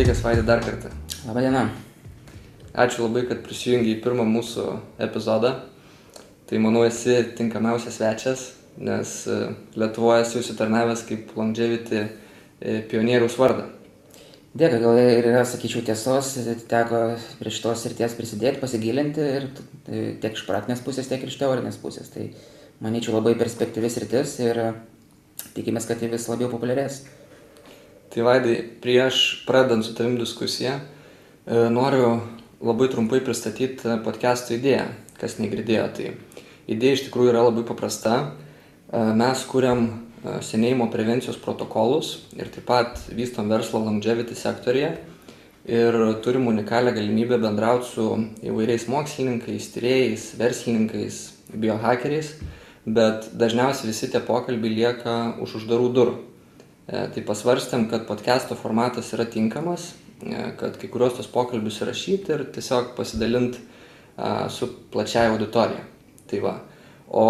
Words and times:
Sveikas, 0.00 0.22
Vaidai, 0.24 0.44
dar 0.48 0.62
kartą. 0.64 0.88
Labadiena. 1.28 1.66
Ačiū 2.72 3.02
labai, 3.02 3.26
kad 3.28 3.42
prisijungiai 3.44 3.98
į 3.98 4.00
pirmą 4.00 4.24
mūsų 4.24 4.62
epizodą. 5.04 5.50
Tai 6.48 6.60
manau, 6.64 6.86
esi 6.88 7.18
tinkamiausias 7.36 7.98
svečias, 7.98 8.46
nes 8.80 9.12
e, 9.28 9.36
Lietuvoje 9.76 10.22
esi 10.24 10.40
užsitarnavęs 10.40 11.04
kaip 11.04 11.36
longevity 11.36 12.00
e, 12.00 12.78
pionieriaus 12.88 13.36
vardą. 13.42 13.68
Dėkui, 14.56 14.80
gal 14.86 15.02
ir 15.04 15.28
yra, 15.34 15.44
sakyčiau, 15.44 15.84
tiesos, 15.84 16.32
teko 16.72 17.04
prie 17.42 17.56
šitos 17.58 17.84
srities 17.84 18.16
prisidėti, 18.16 18.64
pasigilinti 18.64 19.30
ir 19.36 19.50
tai 19.84 20.04
tiek 20.24 20.32
iš 20.32 20.48
praktinės 20.48 20.80
pusės, 20.86 21.12
tiek 21.12 21.20
ir 21.20 21.28
iš 21.28 21.42
teorinės 21.44 21.76
pusės. 21.84 22.08
Tai 22.16 22.30
manyčiau 22.80 23.20
labai 23.20 23.36
perspektyvis 23.36 24.00
rytis 24.00 24.38
ir 24.48 24.64
tikimės, 25.52 25.92
kad 25.92 26.00
tai 26.00 26.08
vis 26.16 26.30
labiau 26.32 26.48
populiarės. 26.48 27.02
Tai 28.10 28.24
Vaidai, 28.26 28.56
prieš 28.82 29.44
pradant 29.46 29.84
su 29.86 29.92
tavim 29.94 30.16
diskusiją, 30.18 30.72
e, 31.46 31.58
noriu 31.70 32.16
labai 32.58 32.88
trumpai 32.90 33.20
pristatyti 33.22 33.92
podcast'o 34.02 34.56
idėją, 34.56 34.88
kas 35.20 35.36
negirdėjo. 35.38 35.84
Tai 35.94 36.08
idėja 36.74 36.96
iš 36.96 37.04
tikrųjų 37.06 37.30
yra 37.30 37.44
labai 37.46 37.62
paprasta. 37.68 38.16
E, 38.90 39.02
mes 39.14 39.44
kuriam 39.46 39.84
e, 39.86 40.40
senėjimo 40.42 40.88
prevencijos 40.90 41.38
protokolus 41.38 42.16
ir 42.34 42.50
taip 42.50 42.66
pat 42.66 42.98
vystom 43.14 43.46
verslo 43.52 43.78
longevity 43.84 44.34
sektorija 44.34 44.96
ir 45.70 45.98
turim 46.24 46.48
unikalią 46.50 46.96
galimybę 46.96 47.38
bendrauti 47.38 47.92
su 47.92 48.08
įvairiais 48.42 48.88
mokslininkais, 48.90 49.70
tyrėjais, 49.76 50.26
verslininkais, 50.40 51.20
biohakeriais, 51.54 52.34
bet 52.90 53.30
dažniausiai 53.38 53.92
visi 53.92 54.10
tie 54.10 54.18
pokalbiai 54.18 54.74
lieka 54.80 55.16
už 55.46 55.60
uždarų 55.60 55.92
durų. 55.94 56.16
E, 56.90 57.06
tai 57.14 57.22
pasvarstėm, 57.22 57.86
kad 57.90 58.08
podcast'o 58.08 58.58
formatas 58.58 59.12
yra 59.14 59.28
tinkamas, 59.30 59.92
e, 60.26 60.50
kad 60.58 60.74
kai 60.80 60.90
kurios 60.90 61.14
tos 61.14 61.30
pokalbius 61.30 61.78
įrašyti 61.84 62.34
ir 62.34 62.46
tiesiog 62.54 62.96
pasidalint 62.98 63.60
su 64.52 64.66
plačiaja 64.92 65.30
auditorija. 65.32 65.80
Tai 66.28 66.40
va. 66.44 66.50
O 67.08 67.22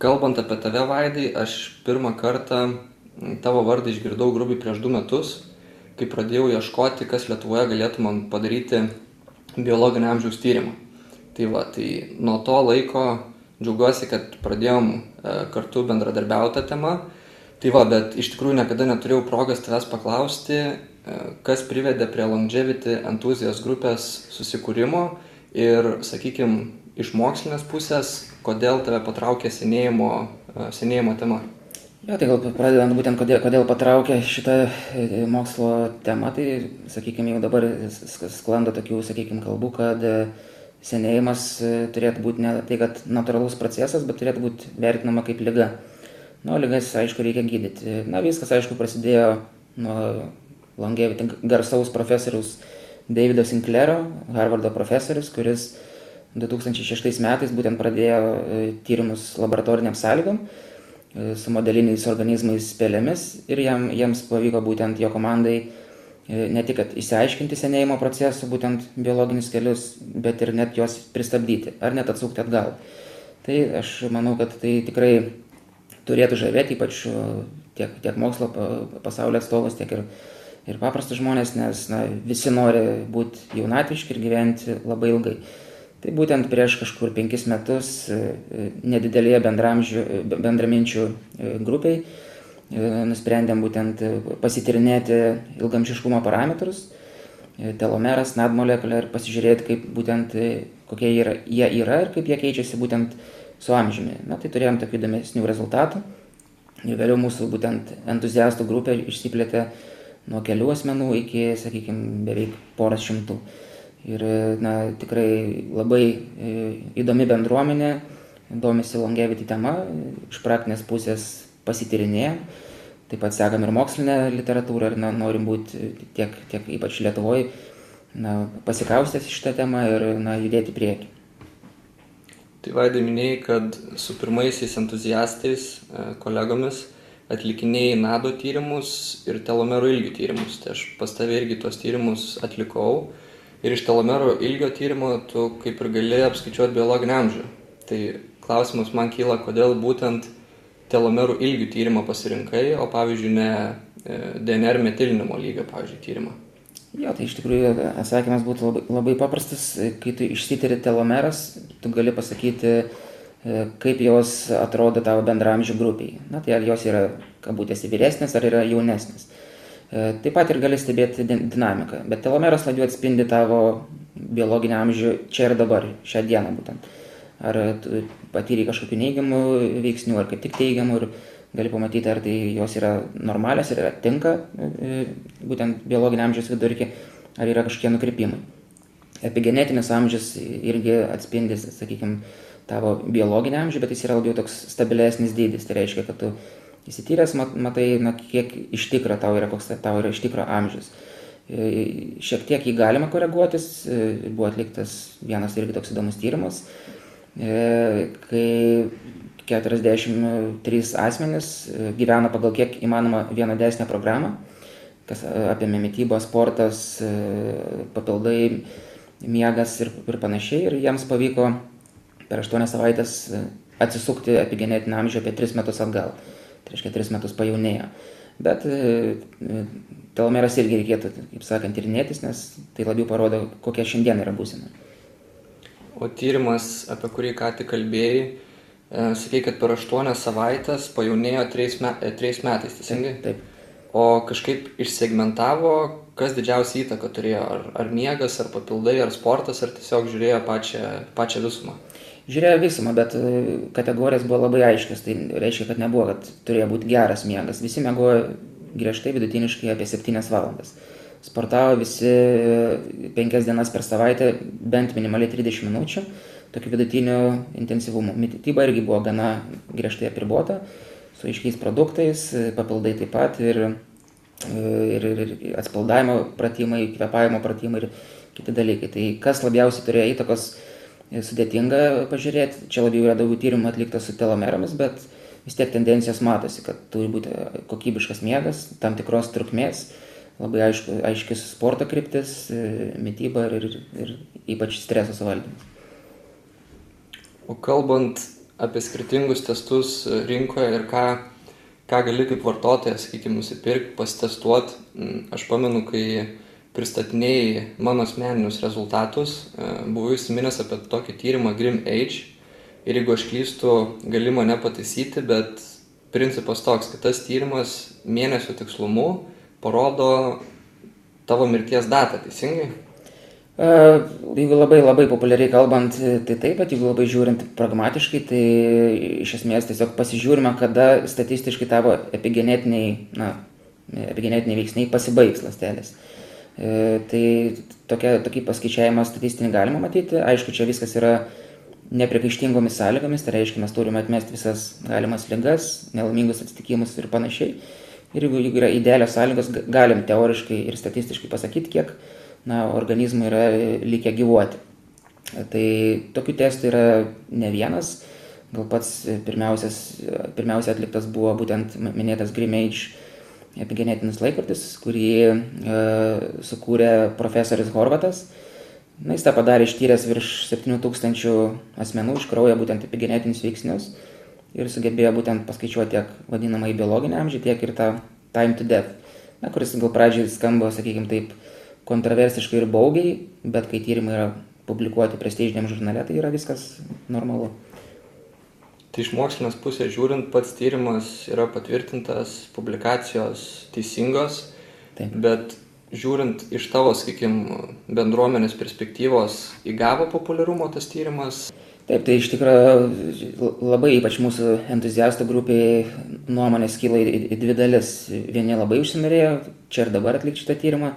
kalbant 0.00 0.38
apie 0.40 0.56
tave, 0.62 0.80
Vaidai, 0.88 1.26
aš 1.36 1.82
pirmą 1.84 2.14
kartą 2.16 2.62
tavo 3.44 3.60
vardą 3.66 3.92
išgirdau 3.92 4.32
grubiai 4.32 4.60
prieš 4.62 4.80
du 4.80 4.88
metus, 4.94 5.34
kai 5.98 6.08
pradėjau 6.08 6.48
ieškoti, 6.56 7.06
kas 7.10 7.28
Lietuvoje 7.28 7.66
galėtų 7.74 8.06
man 8.06 8.22
padaryti 8.32 8.86
biologinio 9.56 10.12
amžiaus 10.14 10.40
tyrimą. 10.40 10.72
Tai 11.36 11.48
va, 11.52 11.64
tai 11.74 12.16
nuo 12.20 12.38
to 12.46 12.58
laiko 12.64 13.04
džiaugiuosi, 13.62 14.08
kad 14.10 14.36
pradėjom 14.44 14.88
e, 14.92 15.00
kartu 15.52 15.84
bendradarbiauti 15.88 16.58
tą 16.58 16.64
temą 16.72 16.94
Tai 17.62 17.70
va, 17.70 17.84
bet 17.86 18.16
iš 18.18 18.32
tikrųjų 18.32 18.56
niekada 18.58 18.88
neturėjau 18.88 19.22
progos 19.22 19.60
tavęs 19.62 19.84
paklausti, 19.86 20.56
e, 20.58 21.18
kas 21.46 21.60
privedė 21.68 22.08
prie 22.10 22.24
Longevity 22.26 22.96
entuzijos 23.06 23.60
grupės 23.62 24.06
susikūrimo 24.34 25.02
ir, 25.54 26.02
sakykime, 26.02 26.64
iš 26.98 27.12
mokslinės 27.14 27.62
pusės, 27.70 28.10
kodėl 28.42 28.82
tave 28.82 28.98
patraukė 29.06 29.52
senėjimo, 29.54 30.08
e, 30.56 30.66
senėjimo 30.74 31.14
tema. 31.20 31.38
Jo, 32.02 32.18
tai 32.18 32.26
gal 32.32 32.42
pradedant 32.58 32.96
būtent, 32.98 33.20
kodėl, 33.22 33.38
kodėl 33.46 33.68
patraukė 33.70 34.18
šitą 34.26 34.58
e, 34.98 35.22
mokslo 35.30 35.70
temą, 36.02 36.34
tai, 36.34 36.48
sakykime, 36.90 37.36
jau 37.36 37.44
dabar 37.46 37.68
sklando 37.94 38.74
tokių, 38.74 39.04
sakykime, 39.06 39.38
kalbų, 39.46 39.70
kad 39.78 40.02
senėjimas 40.82 41.46
turėtų 41.94 42.26
būti 42.26 42.42
ne 42.42 42.58
tai, 42.66 42.82
kad 42.82 43.04
natūralus 43.06 43.54
procesas, 43.54 44.02
bet 44.02 44.18
turėtų 44.18 44.48
būti 44.50 44.74
vertinama 44.82 45.22
kaip 45.22 45.46
lyga. 45.46 45.70
Nu, 46.42 46.56
lygas, 46.58 46.90
aišku, 46.98 47.22
reikia 47.22 47.44
gydyti. 47.46 48.00
Na, 48.10 48.18
viskas, 48.24 48.50
aišku, 48.50 48.74
prasidėjo 48.74 49.36
nuo 49.78 49.98
longevity 50.80 51.28
garsaus 51.46 51.92
profesoriaus 51.94 52.56
Davido 53.08 53.44
Sinclairo, 53.46 54.08
Harvardo 54.34 54.70
profesorius, 54.74 55.30
kuris 55.30 55.68
2006 56.34 57.20
metais 57.22 57.52
būtent 57.52 57.78
pradėjo 57.78 58.18
e, 58.18 58.60
tyrimus 58.86 59.34
laboratoriniam 59.38 59.94
sąlygom 59.98 60.38
e, 60.40 61.34
su 61.36 61.52
modeliniais 61.52 62.06
organizmais 62.08 62.72
pelėmis 62.78 63.26
ir 63.52 63.60
jam, 63.60 63.90
jiems 63.92 64.24
pavyko 64.30 64.62
būtent 64.64 65.02
jo 65.02 65.12
komandai 65.12 65.56
e, 65.60 66.48
ne 66.48 66.64
tik 66.64 66.80
išsiaiškinti 66.88 67.58
senėjimo 67.58 68.00
procesą, 68.00 68.48
būtent 68.48 68.88
biologinius 68.96 69.52
kelius, 69.52 69.86
bet 70.00 70.40
ir 70.42 70.54
net 70.56 70.78
juos 70.80 70.96
pristabdyti 71.12 71.76
ar 71.84 71.94
net 71.94 72.10
atsukti 72.10 72.40
atgal. 72.40 72.74
Tai 73.44 73.62
aš 73.82 73.94
manau, 74.14 74.38
kad 74.40 74.54
tai 74.62 74.78
tikrai 74.86 75.14
turėtų 76.08 76.38
žavėti, 76.40 76.76
ypač 76.76 77.02
tiek, 77.78 77.98
tiek 78.04 78.20
mokslo 78.20 78.50
pasaulio 79.04 79.40
atstovus, 79.40 79.76
tiek 79.78 79.92
ir, 79.96 80.04
ir 80.68 80.78
paprastus 80.82 81.20
žmonės, 81.20 81.54
nes 81.58 81.84
na, 81.92 82.04
visi 82.26 82.52
nori 82.54 83.02
būti 83.12 83.60
jaunatviški 83.60 84.14
ir 84.14 84.22
gyventi 84.24 84.80
labai 84.84 85.12
ilgai. 85.14 85.36
Tai 86.02 86.10
būtent 86.18 86.48
prieš 86.50 86.80
kažkur 86.80 87.12
penkis 87.14 87.44
metus 87.46 87.92
e, 88.10 88.18
e, 88.34 88.68
nedidelėje 88.82 89.38
bendraminčių 89.46 91.04
e, 91.06 91.56
grupiai 91.62 92.04
nusprendėm 92.72 93.60
būtent 93.60 94.00
pasitirinėti 94.40 95.16
ilgamšiškumo 95.60 96.22
parametrus, 96.24 96.86
telomeras, 97.76 98.30
nadmolekulė 98.38 99.02
ir 99.02 99.08
pasižiūrėti, 99.12 99.66
kaip 99.66 99.82
būtent 99.92 100.32
kokie 100.88 101.10
yra, 101.18 101.34
jie 101.44 101.68
yra 101.82 101.98
ir 102.06 102.08
kaip 102.14 102.30
jie 102.32 102.38
keičiasi 102.40 102.80
būtent 102.80 103.12
su 103.62 103.74
amžiumi. 103.76 104.18
Na 104.26 104.38
tai 104.40 104.50
turėjom 104.52 104.80
tokių 104.82 104.98
įdomesnių 104.98 105.46
rezultatų. 105.48 106.02
Ir 106.82 106.98
vėliau 106.98 107.18
mūsų 107.20 107.46
būtent 107.52 107.92
entuziastų 108.10 108.66
grupė 108.66 108.96
išsiplėtė 109.06 109.68
nuo 110.32 110.40
kelių 110.46 110.72
asmenų 110.74 111.12
iki, 111.20 111.44
sakykime, 111.58 112.24
beveik 112.26 112.56
poras 112.78 113.04
šimtų. 113.06 113.38
Ir 114.10 114.24
na, 114.58 114.74
tikrai 114.98 115.28
labai 115.70 116.02
e, 116.10 116.54
įdomi 116.98 117.28
bendruomenė, 117.30 117.92
domisi 118.50 118.98
longevity 118.98 119.46
tema, 119.46 119.76
iš 120.26 120.42
praktinės 120.42 120.82
pusės 120.88 121.28
pasitirinėję. 121.66 122.34
Taip 123.12 123.22
pat 123.22 123.36
sekam 123.36 123.62
ir 123.62 123.74
mokslinę 123.76 124.16
literatūrą 124.34 124.90
ir 124.90 124.98
na, 124.98 125.12
norim 125.14 125.46
būti 125.46 125.92
tiek, 126.16 126.34
tiek 126.50 126.66
ypač 126.80 126.98
Lietuvoje 127.04 127.50
pasikaustęs 128.66 129.30
šitą 129.30 129.54
temą 129.62 129.86
ir 129.88 130.06
na, 130.18 130.34
judėti 130.40 130.74
prieki. 130.74 131.21
Tai 132.62 132.72
vaidai 132.76 133.02
minėjai, 133.02 133.38
kad 133.42 133.76
su 133.98 134.14
pirmaisiais 134.20 134.76
entuziastais, 134.78 135.64
e, 135.90 136.12
kolegomis 136.22 136.84
atlikinėjai 137.32 137.96
nado 137.98 138.30
tyrimus 138.38 138.92
ir 139.26 139.40
telomero 139.46 139.88
ilgių 139.90 140.12
tyrimus. 140.18 140.60
Tai 140.62 140.76
aš 140.76 140.84
pas 141.00 141.14
tavę 141.16 141.40
irgi 141.40 141.58
tuos 141.62 141.80
tyrimus 141.80 142.36
atlikau. 142.44 143.10
Ir 143.62 143.74
iš 143.74 143.84
telomero 143.86 144.36
ilgio 144.42 144.70
tyrimo 144.74 145.14
tu 145.30 145.48
kaip 145.62 145.80
ir 145.80 145.90
gali 145.94 146.22
apskaičiuoti 146.26 146.74
biologinį 146.74 147.16
amžių. 147.18 147.44
Tai 147.88 148.00
klausimas 148.42 148.90
man 148.94 149.10
kyla, 149.14 149.38
kodėl 149.42 149.76
būtent 149.78 150.26
telomerų 150.92 151.38
ilgių 151.40 151.68
tyrimą 151.72 152.06
pasirinkai, 152.06 152.72
o 152.76 152.88
pavyzdžiui 152.90 153.34
ne 153.38 153.50
e, 153.56 154.18
DNR 154.42 154.82
metilinimo 154.82 155.38
lygio, 155.40 155.64
pavyzdžiui, 155.70 156.02
tyrimą. 156.04 156.34
Jo, 156.92 157.14
tai 157.16 157.24
iš 157.24 157.38
tikrųjų 157.38 157.72
atsakymas 158.02 158.42
būtų 158.44 158.66
labai, 158.68 158.82
labai 158.92 159.14
paprastas. 159.20 159.70
Kai 160.02 160.12
tu 160.16 160.26
išsitiri 160.28 160.76
telomeras, 160.84 161.54
tu 161.80 161.92
gali 161.92 162.12
pasakyti, 162.12 162.72
e, 162.82 163.62
kaip 163.80 164.02
jos 164.04 164.50
atrodo 164.52 165.00
tavo 165.00 165.24
bendramžių 165.24 165.78
grupiai. 165.78 166.18
Na, 166.30 166.42
tai 166.44 166.58
ar 166.58 166.66
jos 166.66 166.84
yra, 166.84 167.06
kabutėsi, 167.44 167.88
vyresnės, 167.92 168.36
ar 168.36 168.44
yra 168.44 168.60
jaunesnės. 168.68 169.24
E, 169.24 170.12
taip 170.20 170.36
pat 170.36 170.52
ir 170.52 170.60
gali 170.60 170.76
stebėti 170.76 171.24
dinamiką. 171.24 172.04
Bet 172.12 172.26
telomeras 172.26 172.68
labiau 172.68 172.84
atspindi 172.84 173.24
tavo 173.28 173.62
biologinį 174.12 174.76
amžių 174.76 175.16
čia 175.32 175.48
ir 175.48 175.56
dabar, 175.56 175.88
šią 176.04 176.26
dieną 176.28 176.52
būtent. 176.58 176.92
Ar 177.42 177.56
tu 177.82 178.04
patyrei 178.36 178.68
kažkokių 178.68 179.00
neigiamų 179.00 179.40
veiksnių, 179.82 180.20
ar 180.20 180.28
kaip 180.30 180.44
tik 180.44 180.60
teigiamų. 180.60 181.00
Ir, 181.00 181.08
gali 181.54 181.68
pamatyti, 181.68 182.08
ar 182.08 182.20
tai 182.24 182.54
jos 182.56 182.76
yra 182.80 182.92
normalios 183.14 183.70
ir 183.74 183.82
tinka 184.04 184.38
e, 184.56 185.04
būtent 185.44 185.84
biologinio 185.88 186.24
amžiaus 186.24 186.48
vidurkį, 186.52 186.88
ar 187.36 187.50
yra 187.52 187.64
kažkokie 187.66 187.92
nukrypimai. 187.92 188.40
Epigenetinis 189.22 189.92
amžius 189.94 190.32
irgi 190.40 190.96
atspindi, 191.12 191.58
sakykime, 191.60 192.22
tavo 192.70 192.96
biologinį 193.04 193.58
amžių, 193.60 193.82
bet 193.82 193.92
jis 193.94 194.06
yra 194.08 194.16
labiau 194.18 194.34
toks 194.38 194.54
stabilesnis 194.72 195.34
dydis. 195.36 195.66
Tai 195.68 195.76
reiškia, 195.78 196.06
kad 196.08 196.18
tu 196.18 196.32
įsityręs 196.90 197.36
matai, 197.38 197.86
na, 198.02 198.14
kiek 198.16 198.50
iš 198.74 198.88
tikro 198.90 199.18
tau 199.20 199.36
yra, 199.38 199.50
koks 199.52 199.70
tau 199.84 200.00
yra 200.00 200.10
iš 200.10 200.22
tikro 200.24 200.46
amžius. 200.48 200.88
E, 201.52 201.68
šiek 202.24 202.48
tiek 202.48 202.64
jį 202.66 202.74
galima 202.80 203.10
koreguotis, 203.12 203.68
e, 203.84 204.00
buvo 204.30 204.48
atliktas 204.48 204.96
vienas 205.20 205.54
irgi 205.60 205.76
toks 205.76 205.92
įdomus 205.92 206.18
tyrimas, 206.22 206.64
kai 207.32 208.48
43 209.46 210.94
asmenys 210.98 211.68
e, 211.68 211.92
gyvena 211.98 212.30
pagal 212.32 212.54
kiek 212.54 212.78
įmanoma 212.84 213.24
vienodesnę 213.34 213.86
programą, 213.90 214.36
kas 215.08 215.24
e, 215.26 215.32
apėmė 215.52 215.80
mytybą, 215.82 216.20
sportas, 216.22 217.00
e, 217.02 217.10
papildai, 217.94 218.62
miegas 219.22 219.74
ir, 219.82 219.92
ir 220.06 220.18
panašiai. 220.22 220.68
Ir 220.68 220.78
jiems 220.84 221.06
pavyko 221.10 221.50
per 222.28 222.42
8 222.44 222.68
savaitės 222.70 223.16
atsisukti 223.82 224.38
epigenetinį 224.40 224.98
amžių 225.02 225.22
apie 225.22 225.34
3 225.42 225.58
metus 225.58 225.82
atgal. 225.82 226.14
Tai 226.62 226.74
reiškia 226.74 226.94
3 226.94 227.14
metus 227.16 227.34
pajaunėjo. 227.38 227.90
Bet 228.42 228.64
telomeras 230.16 230.56
irgi 230.58 230.78
reikėtų, 230.80 231.10
kaip 231.34 231.44
sakant, 231.46 231.76
tyrinėtis, 231.76 232.22
nes 232.24 232.40
tai 232.74 232.86
labiau 232.88 233.04
parodo, 233.06 233.44
kokia 233.62 233.84
šiandien 233.86 234.22
yra 234.22 234.32
būsena. 234.34 234.70
O 236.00 236.08
tyrimas, 236.08 236.88
apie 236.90 237.10
kurį 237.12 237.34
ką 237.38 237.52
tik 237.58 237.68
kalbėjai, 237.70 238.22
sakei, 238.92 239.40
kad 239.44 239.56
per 239.60 239.72
aštuonias 239.76 240.22
savaitės 240.26 240.90
pajaunėjo 240.92 241.46
trejais, 241.52 241.78
me, 241.80 241.94
trejais 242.18 242.42
metais, 242.44 242.76
teisingai? 242.78 243.16
Taip. 243.24 243.48
O 243.92 244.04
kažkaip 244.28 244.70
išsegmentavo, 244.80 245.72
kas 246.16 246.32
didžiausią 246.36 246.86
įtaką 246.86 247.10
turėjo, 247.12 247.42
ar, 247.56 247.66
ar 247.76 247.90
miegas, 247.92 248.38
ar 248.40 248.48
papildai, 248.52 248.98
ar 249.04 249.12
sportas, 249.12 249.60
ar 249.64 249.72
tiesiog 249.74 250.08
žiūrėjo 250.12 250.38
pačią, 250.46 250.84
pačią 251.16 251.42
visumą? 251.44 251.76
Žiūrėjo 252.32 252.62
visumą, 252.62 252.94
bet 252.96 253.16
kategorijos 253.76 254.24
buvo 254.28 254.44
labai 254.46 254.62
aiškios, 254.70 255.02
tai 255.04 255.16
reiškia, 255.42 255.66
kad 255.72 255.80
nebuvo, 255.82 256.06
kad 256.12 256.28
turėjo 256.48 256.68
būti 256.70 256.88
geras 256.92 257.26
miegas. 257.28 257.60
Visi 257.64 257.84
mėgojo 257.84 258.28
griežtai 258.78 259.12
vidutiniškai 259.16 259.72
apie 259.72 259.88
7 259.88 260.22
valandas. 260.30 260.72
Sportavo 261.22 261.76
visi 261.78 262.12
5 263.16 263.44
dienas 263.46 263.70
per 263.70 263.84
savaitę, 263.86 264.32
bent 264.42 264.96
minimaliai 264.96 265.30
30 265.30 265.68
minučių, 265.68 266.04
tokiu 266.52 266.72
vidutiniu 266.72 267.18
intensyvumu. 267.58 268.14
Mityba 268.16 268.66
irgi 268.68 268.84
buvo 268.84 269.00
gana 269.04 269.42
griežtai 269.72 270.10
apribota, 270.10 270.60
su 271.18 271.28
aiškiais 271.30 271.56
produktais, 271.60 272.26
papildai 272.56 272.96
taip 272.98 273.12
pat 273.14 273.40
ir, 273.40 273.62
ir, 274.50 275.06
ir, 275.12 275.22
ir 275.32 275.56
atspaldavimo 275.60 276.18
pratimai, 276.38 276.84
kvepavimo 276.96 277.40
pratimai 277.44 277.84
ir 277.84 277.88
kiti 278.36 278.54
dalykai. 278.56 278.92
Tai 278.92 279.08
kas 279.24 279.42
labiausiai 279.46 279.86
turėjo 279.88 280.12
įtakos 280.16 280.46
sudėtinga 281.12 282.06
pažiūrėti, 282.12 282.68
čia 282.72 282.84
labiau 282.86 283.08
yra 283.08 283.16
daugiau 283.18 283.40
tyrimų 283.40 283.68
atlikta 283.68 284.00
su 284.00 284.14
telomeromis, 284.16 284.72
bet 284.78 285.02
vis 285.44 285.58
tiek 285.58 285.72
tendencijos 285.72 286.22
matosi, 286.24 286.64
kad 286.64 286.78
turi 286.92 287.10
būti 287.12 287.32
kokybiškas 287.70 288.22
miegas, 288.24 288.64
tam 288.80 288.96
tikros 288.98 289.32
trukmės, 289.34 289.88
labai 290.40 290.68
aišku, 290.70 291.02
aiškis 291.10 291.44
sporto 291.50 291.88
kryptis, 291.90 292.46
e, 292.50 292.92
mytyba 293.02 293.48
ir, 293.50 293.58
ir, 293.68 293.76
ir 294.04 294.16
ypač 294.56 294.80
streso 294.80 295.16
suvaldymas. 295.16 295.71
O 297.50 297.56
kalbant 297.58 298.20
apie 298.62 298.80
skirtingus 298.84 299.42
testus 299.46 300.02
rinkoje 300.28 300.68
ir 300.76 300.86
ką, 300.90 301.06
ką 301.90 302.02
gali 302.06 302.28
kaip 302.30 302.44
vartotojas, 302.46 303.08
sakykime, 303.08 303.40
nusipirkti, 303.40 303.96
pasitestuoti, 303.98 304.78
aš 305.34 305.46
pamenu, 305.50 305.82
kai 305.88 306.04
pristatinėjai 306.76 307.64
mano 307.82 308.06
asmeninius 308.06 308.62
rezultatus, 308.62 309.34
e, 309.58 309.72
buvau 309.92 310.14
įsiminęs 310.16 310.62
apie 310.62 310.78
tokį 310.92 311.16
tyrimą 311.20 311.52
Grim 311.58 311.82
Age, 311.84 312.22
ir 312.86 312.98
jeigu 312.98 313.16
aš 313.16 313.26
klystu, 313.28 313.74
gali 314.14 314.32
mane 314.34 314.56
pataisyti, 314.62 315.24
bet 315.26 315.60
principas 316.14 316.62
toks, 316.64 316.92
kad 316.92 317.04
tas 317.08 317.24
tyrimas 317.26 317.74
mėnesio 318.04 318.54
tikslumu 318.56 319.24
parodo 319.62 320.08
tavo 321.28 321.46
mirties 321.50 321.90
datą, 321.90 322.22
teisingai? 322.24 322.70
Jeigu 323.62 324.56
labai 324.58 324.80
labai 324.82 325.04
populiariai 325.06 325.50
kalbant, 325.52 325.94
tai 326.26 326.34
taip, 326.34 326.56
bet 326.58 326.72
jeigu 326.74 326.88
labai 326.88 327.04
žiūrint 327.06 327.44
pragmatiškai, 327.58 328.20
tai 328.26 328.40
iš 329.22 329.36
esmės 329.38 329.68
tiesiog 329.68 329.92
pasižiūrime, 329.98 330.50
kada 330.58 331.04
statistiškai 331.06 331.68
tavo 331.70 331.92
epigenetiniai, 332.16 332.96
na, 333.20 333.36
epigenetiniai 333.92 334.58
veiksniai 334.58 334.90
pasibaigs 334.90 335.44
lastelės. 335.46 335.92
E, 336.58 337.02
tai 337.12 337.22
tokia, 337.92 338.16
tokį 338.24 338.42
paskaičiavimą 338.48 339.04
statistinį 339.06 339.52
galima 339.54 339.82
matyti. 339.84 340.18
Aišku, 340.18 340.54
čia 340.56 340.66
viskas 340.66 340.96
yra 340.98 341.12
nepriekaištingomis 341.92 342.80
sąlygomis, 342.80 343.22
tai 343.22 343.36
reiškia, 343.36 343.60
mes 343.62 343.76
turime 343.76 344.00
atmesti 344.02 344.34
visas 344.34 344.64
galimas 344.88 345.28
ligas, 345.30 345.68
nelaimingus 345.94 346.42
atsitikimus 346.42 346.96
ir 346.98 347.06
panašiai. 347.12 347.54
Ir 348.12 348.26
jeigu 348.26 348.42
yra 348.58 348.72
idealios 348.74 349.14
sąlygos, 349.14 349.52
galim 349.72 350.02
teoriškai 350.08 350.64
ir 350.66 350.80
statistiškai 350.80 351.30
pasakyti, 351.32 351.72
kiek 351.76 351.94
na, 352.48 352.64
organizmų 352.74 353.28
yra 353.30 353.42
likę 353.84 354.12
gyvuoti. 354.16 354.60
Tai 355.52 355.66
tokių 356.16 356.34
testų 356.40 356.68
yra 356.68 356.84
ne 357.30 357.52
vienas. 357.54 358.00
Gal 358.52 358.66
pats 358.68 359.06
pirmiausia 359.24 360.74
atliktas 360.74 361.06
buvo 361.08 361.32
būtent 361.38 361.78
minėtas 361.80 362.34
Grimage 362.36 362.92
epigenetinis 363.60 364.20
laikrodis, 364.20 364.64
kurį 364.80 365.08
e, 365.24 365.32
sukūrė 366.44 366.92
profesorius 367.16 367.72
Horvatas. 367.72 368.26
Na, 369.02 369.16
jis 369.16 369.24
tą 369.26 369.32
padarė 369.36 369.66
ištyręs 369.66 370.04
virš 370.08 370.30
7000 370.50 371.80
asmenų 371.80 372.18
iš 372.20 372.28
kraujo 372.30 372.56
būtent 372.60 372.84
epigenetinius 372.86 373.42
veiksnius 373.44 373.88
ir 374.54 374.68
sugebėjo 374.70 375.14
būtent 375.16 375.46
paskaičiuoti 375.48 375.94
tiek 375.94 376.10
vadinamą 376.30 376.68
į 376.70 376.76
biologinę 376.78 377.18
amžių, 377.22 377.40
tiek 377.44 377.62
ir 377.64 377.72
tą 377.76 377.88
time 378.36 378.56
to 378.58 378.66
death, 378.68 378.92
na, 379.40 379.50
kuris 379.52 379.74
gal 379.80 379.92
pradžiai 379.94 380.28
skamba, 380.30 380.70
sakykime 380.72 381.08
taip, 381.10 381.32
kontroversiškai 381.88 382.62
ir 382.62 382.68
baugiai, 382.70 383.12
bet 383.42 383.68
kai 383.70 383.82
tyrimai 383.82 384.16
yra 384.16 384.30
publikuoti 384.68 385.18
prestižiniam 385.20 385.68
žurnale, 385.70 386.04
tai 386.06 386.18
yra 386.20 386.30
viskas 386.32 386.78
normalu. 387.10 387.50
Tai 388.92 389.00
iš 389.00 389.14
mokslinės 389.16 389.56
pusės 389.62 389.94
žiūrint, 389.94 390.28
pats 390.34 390.52
tyrimas 390.58 391.08
yra 391.32 391.46
patvirtintas, 391.50 392.34
publikacijos 392.52 393.70
teisingos, 393.72 394.42
Taip. 394.98 395.14
bet 395.24 395.56
žiūrint 395.96 396.44
iš 396.52 396.68
tavo, 396.72 396.92
sakykime, 396.96 397.72
bendruomenės 397.88 398.52
perspektyvos, 398.60 399.46
įgavo 399.68 400.10
populiarumo 400.12 400.68
tas 400.72 400.90
tyrimas? 400.92 401.46
Taip, 401.88 402.04
tai 402.06 402.18
iš 402.20 402.28
tikrųjų 402.34 403.48
labai 403.64 403.96
ypač 403.96 404.20
mūsų 404.22 404.52
entuziastų 404.76 405.24
grupiai 405.26 405.82
nuomonės 406.30 406.76
kyla 406.80 407.00
į, 407.00 407.16
į 407.34 407.40
dvi 407.42 407.56
dalis. 407.58 407.94
Vieni 408.08 408.54
labai 408.54 408.78
užsinorėjo 408.84 409.32
čia 409.72 409.86
ir 409.86 409.94
dabar 409.96 410.20
atlikti 410.20 410.44
šitą 410.44 410.60
tyrimą, 410.62 410.92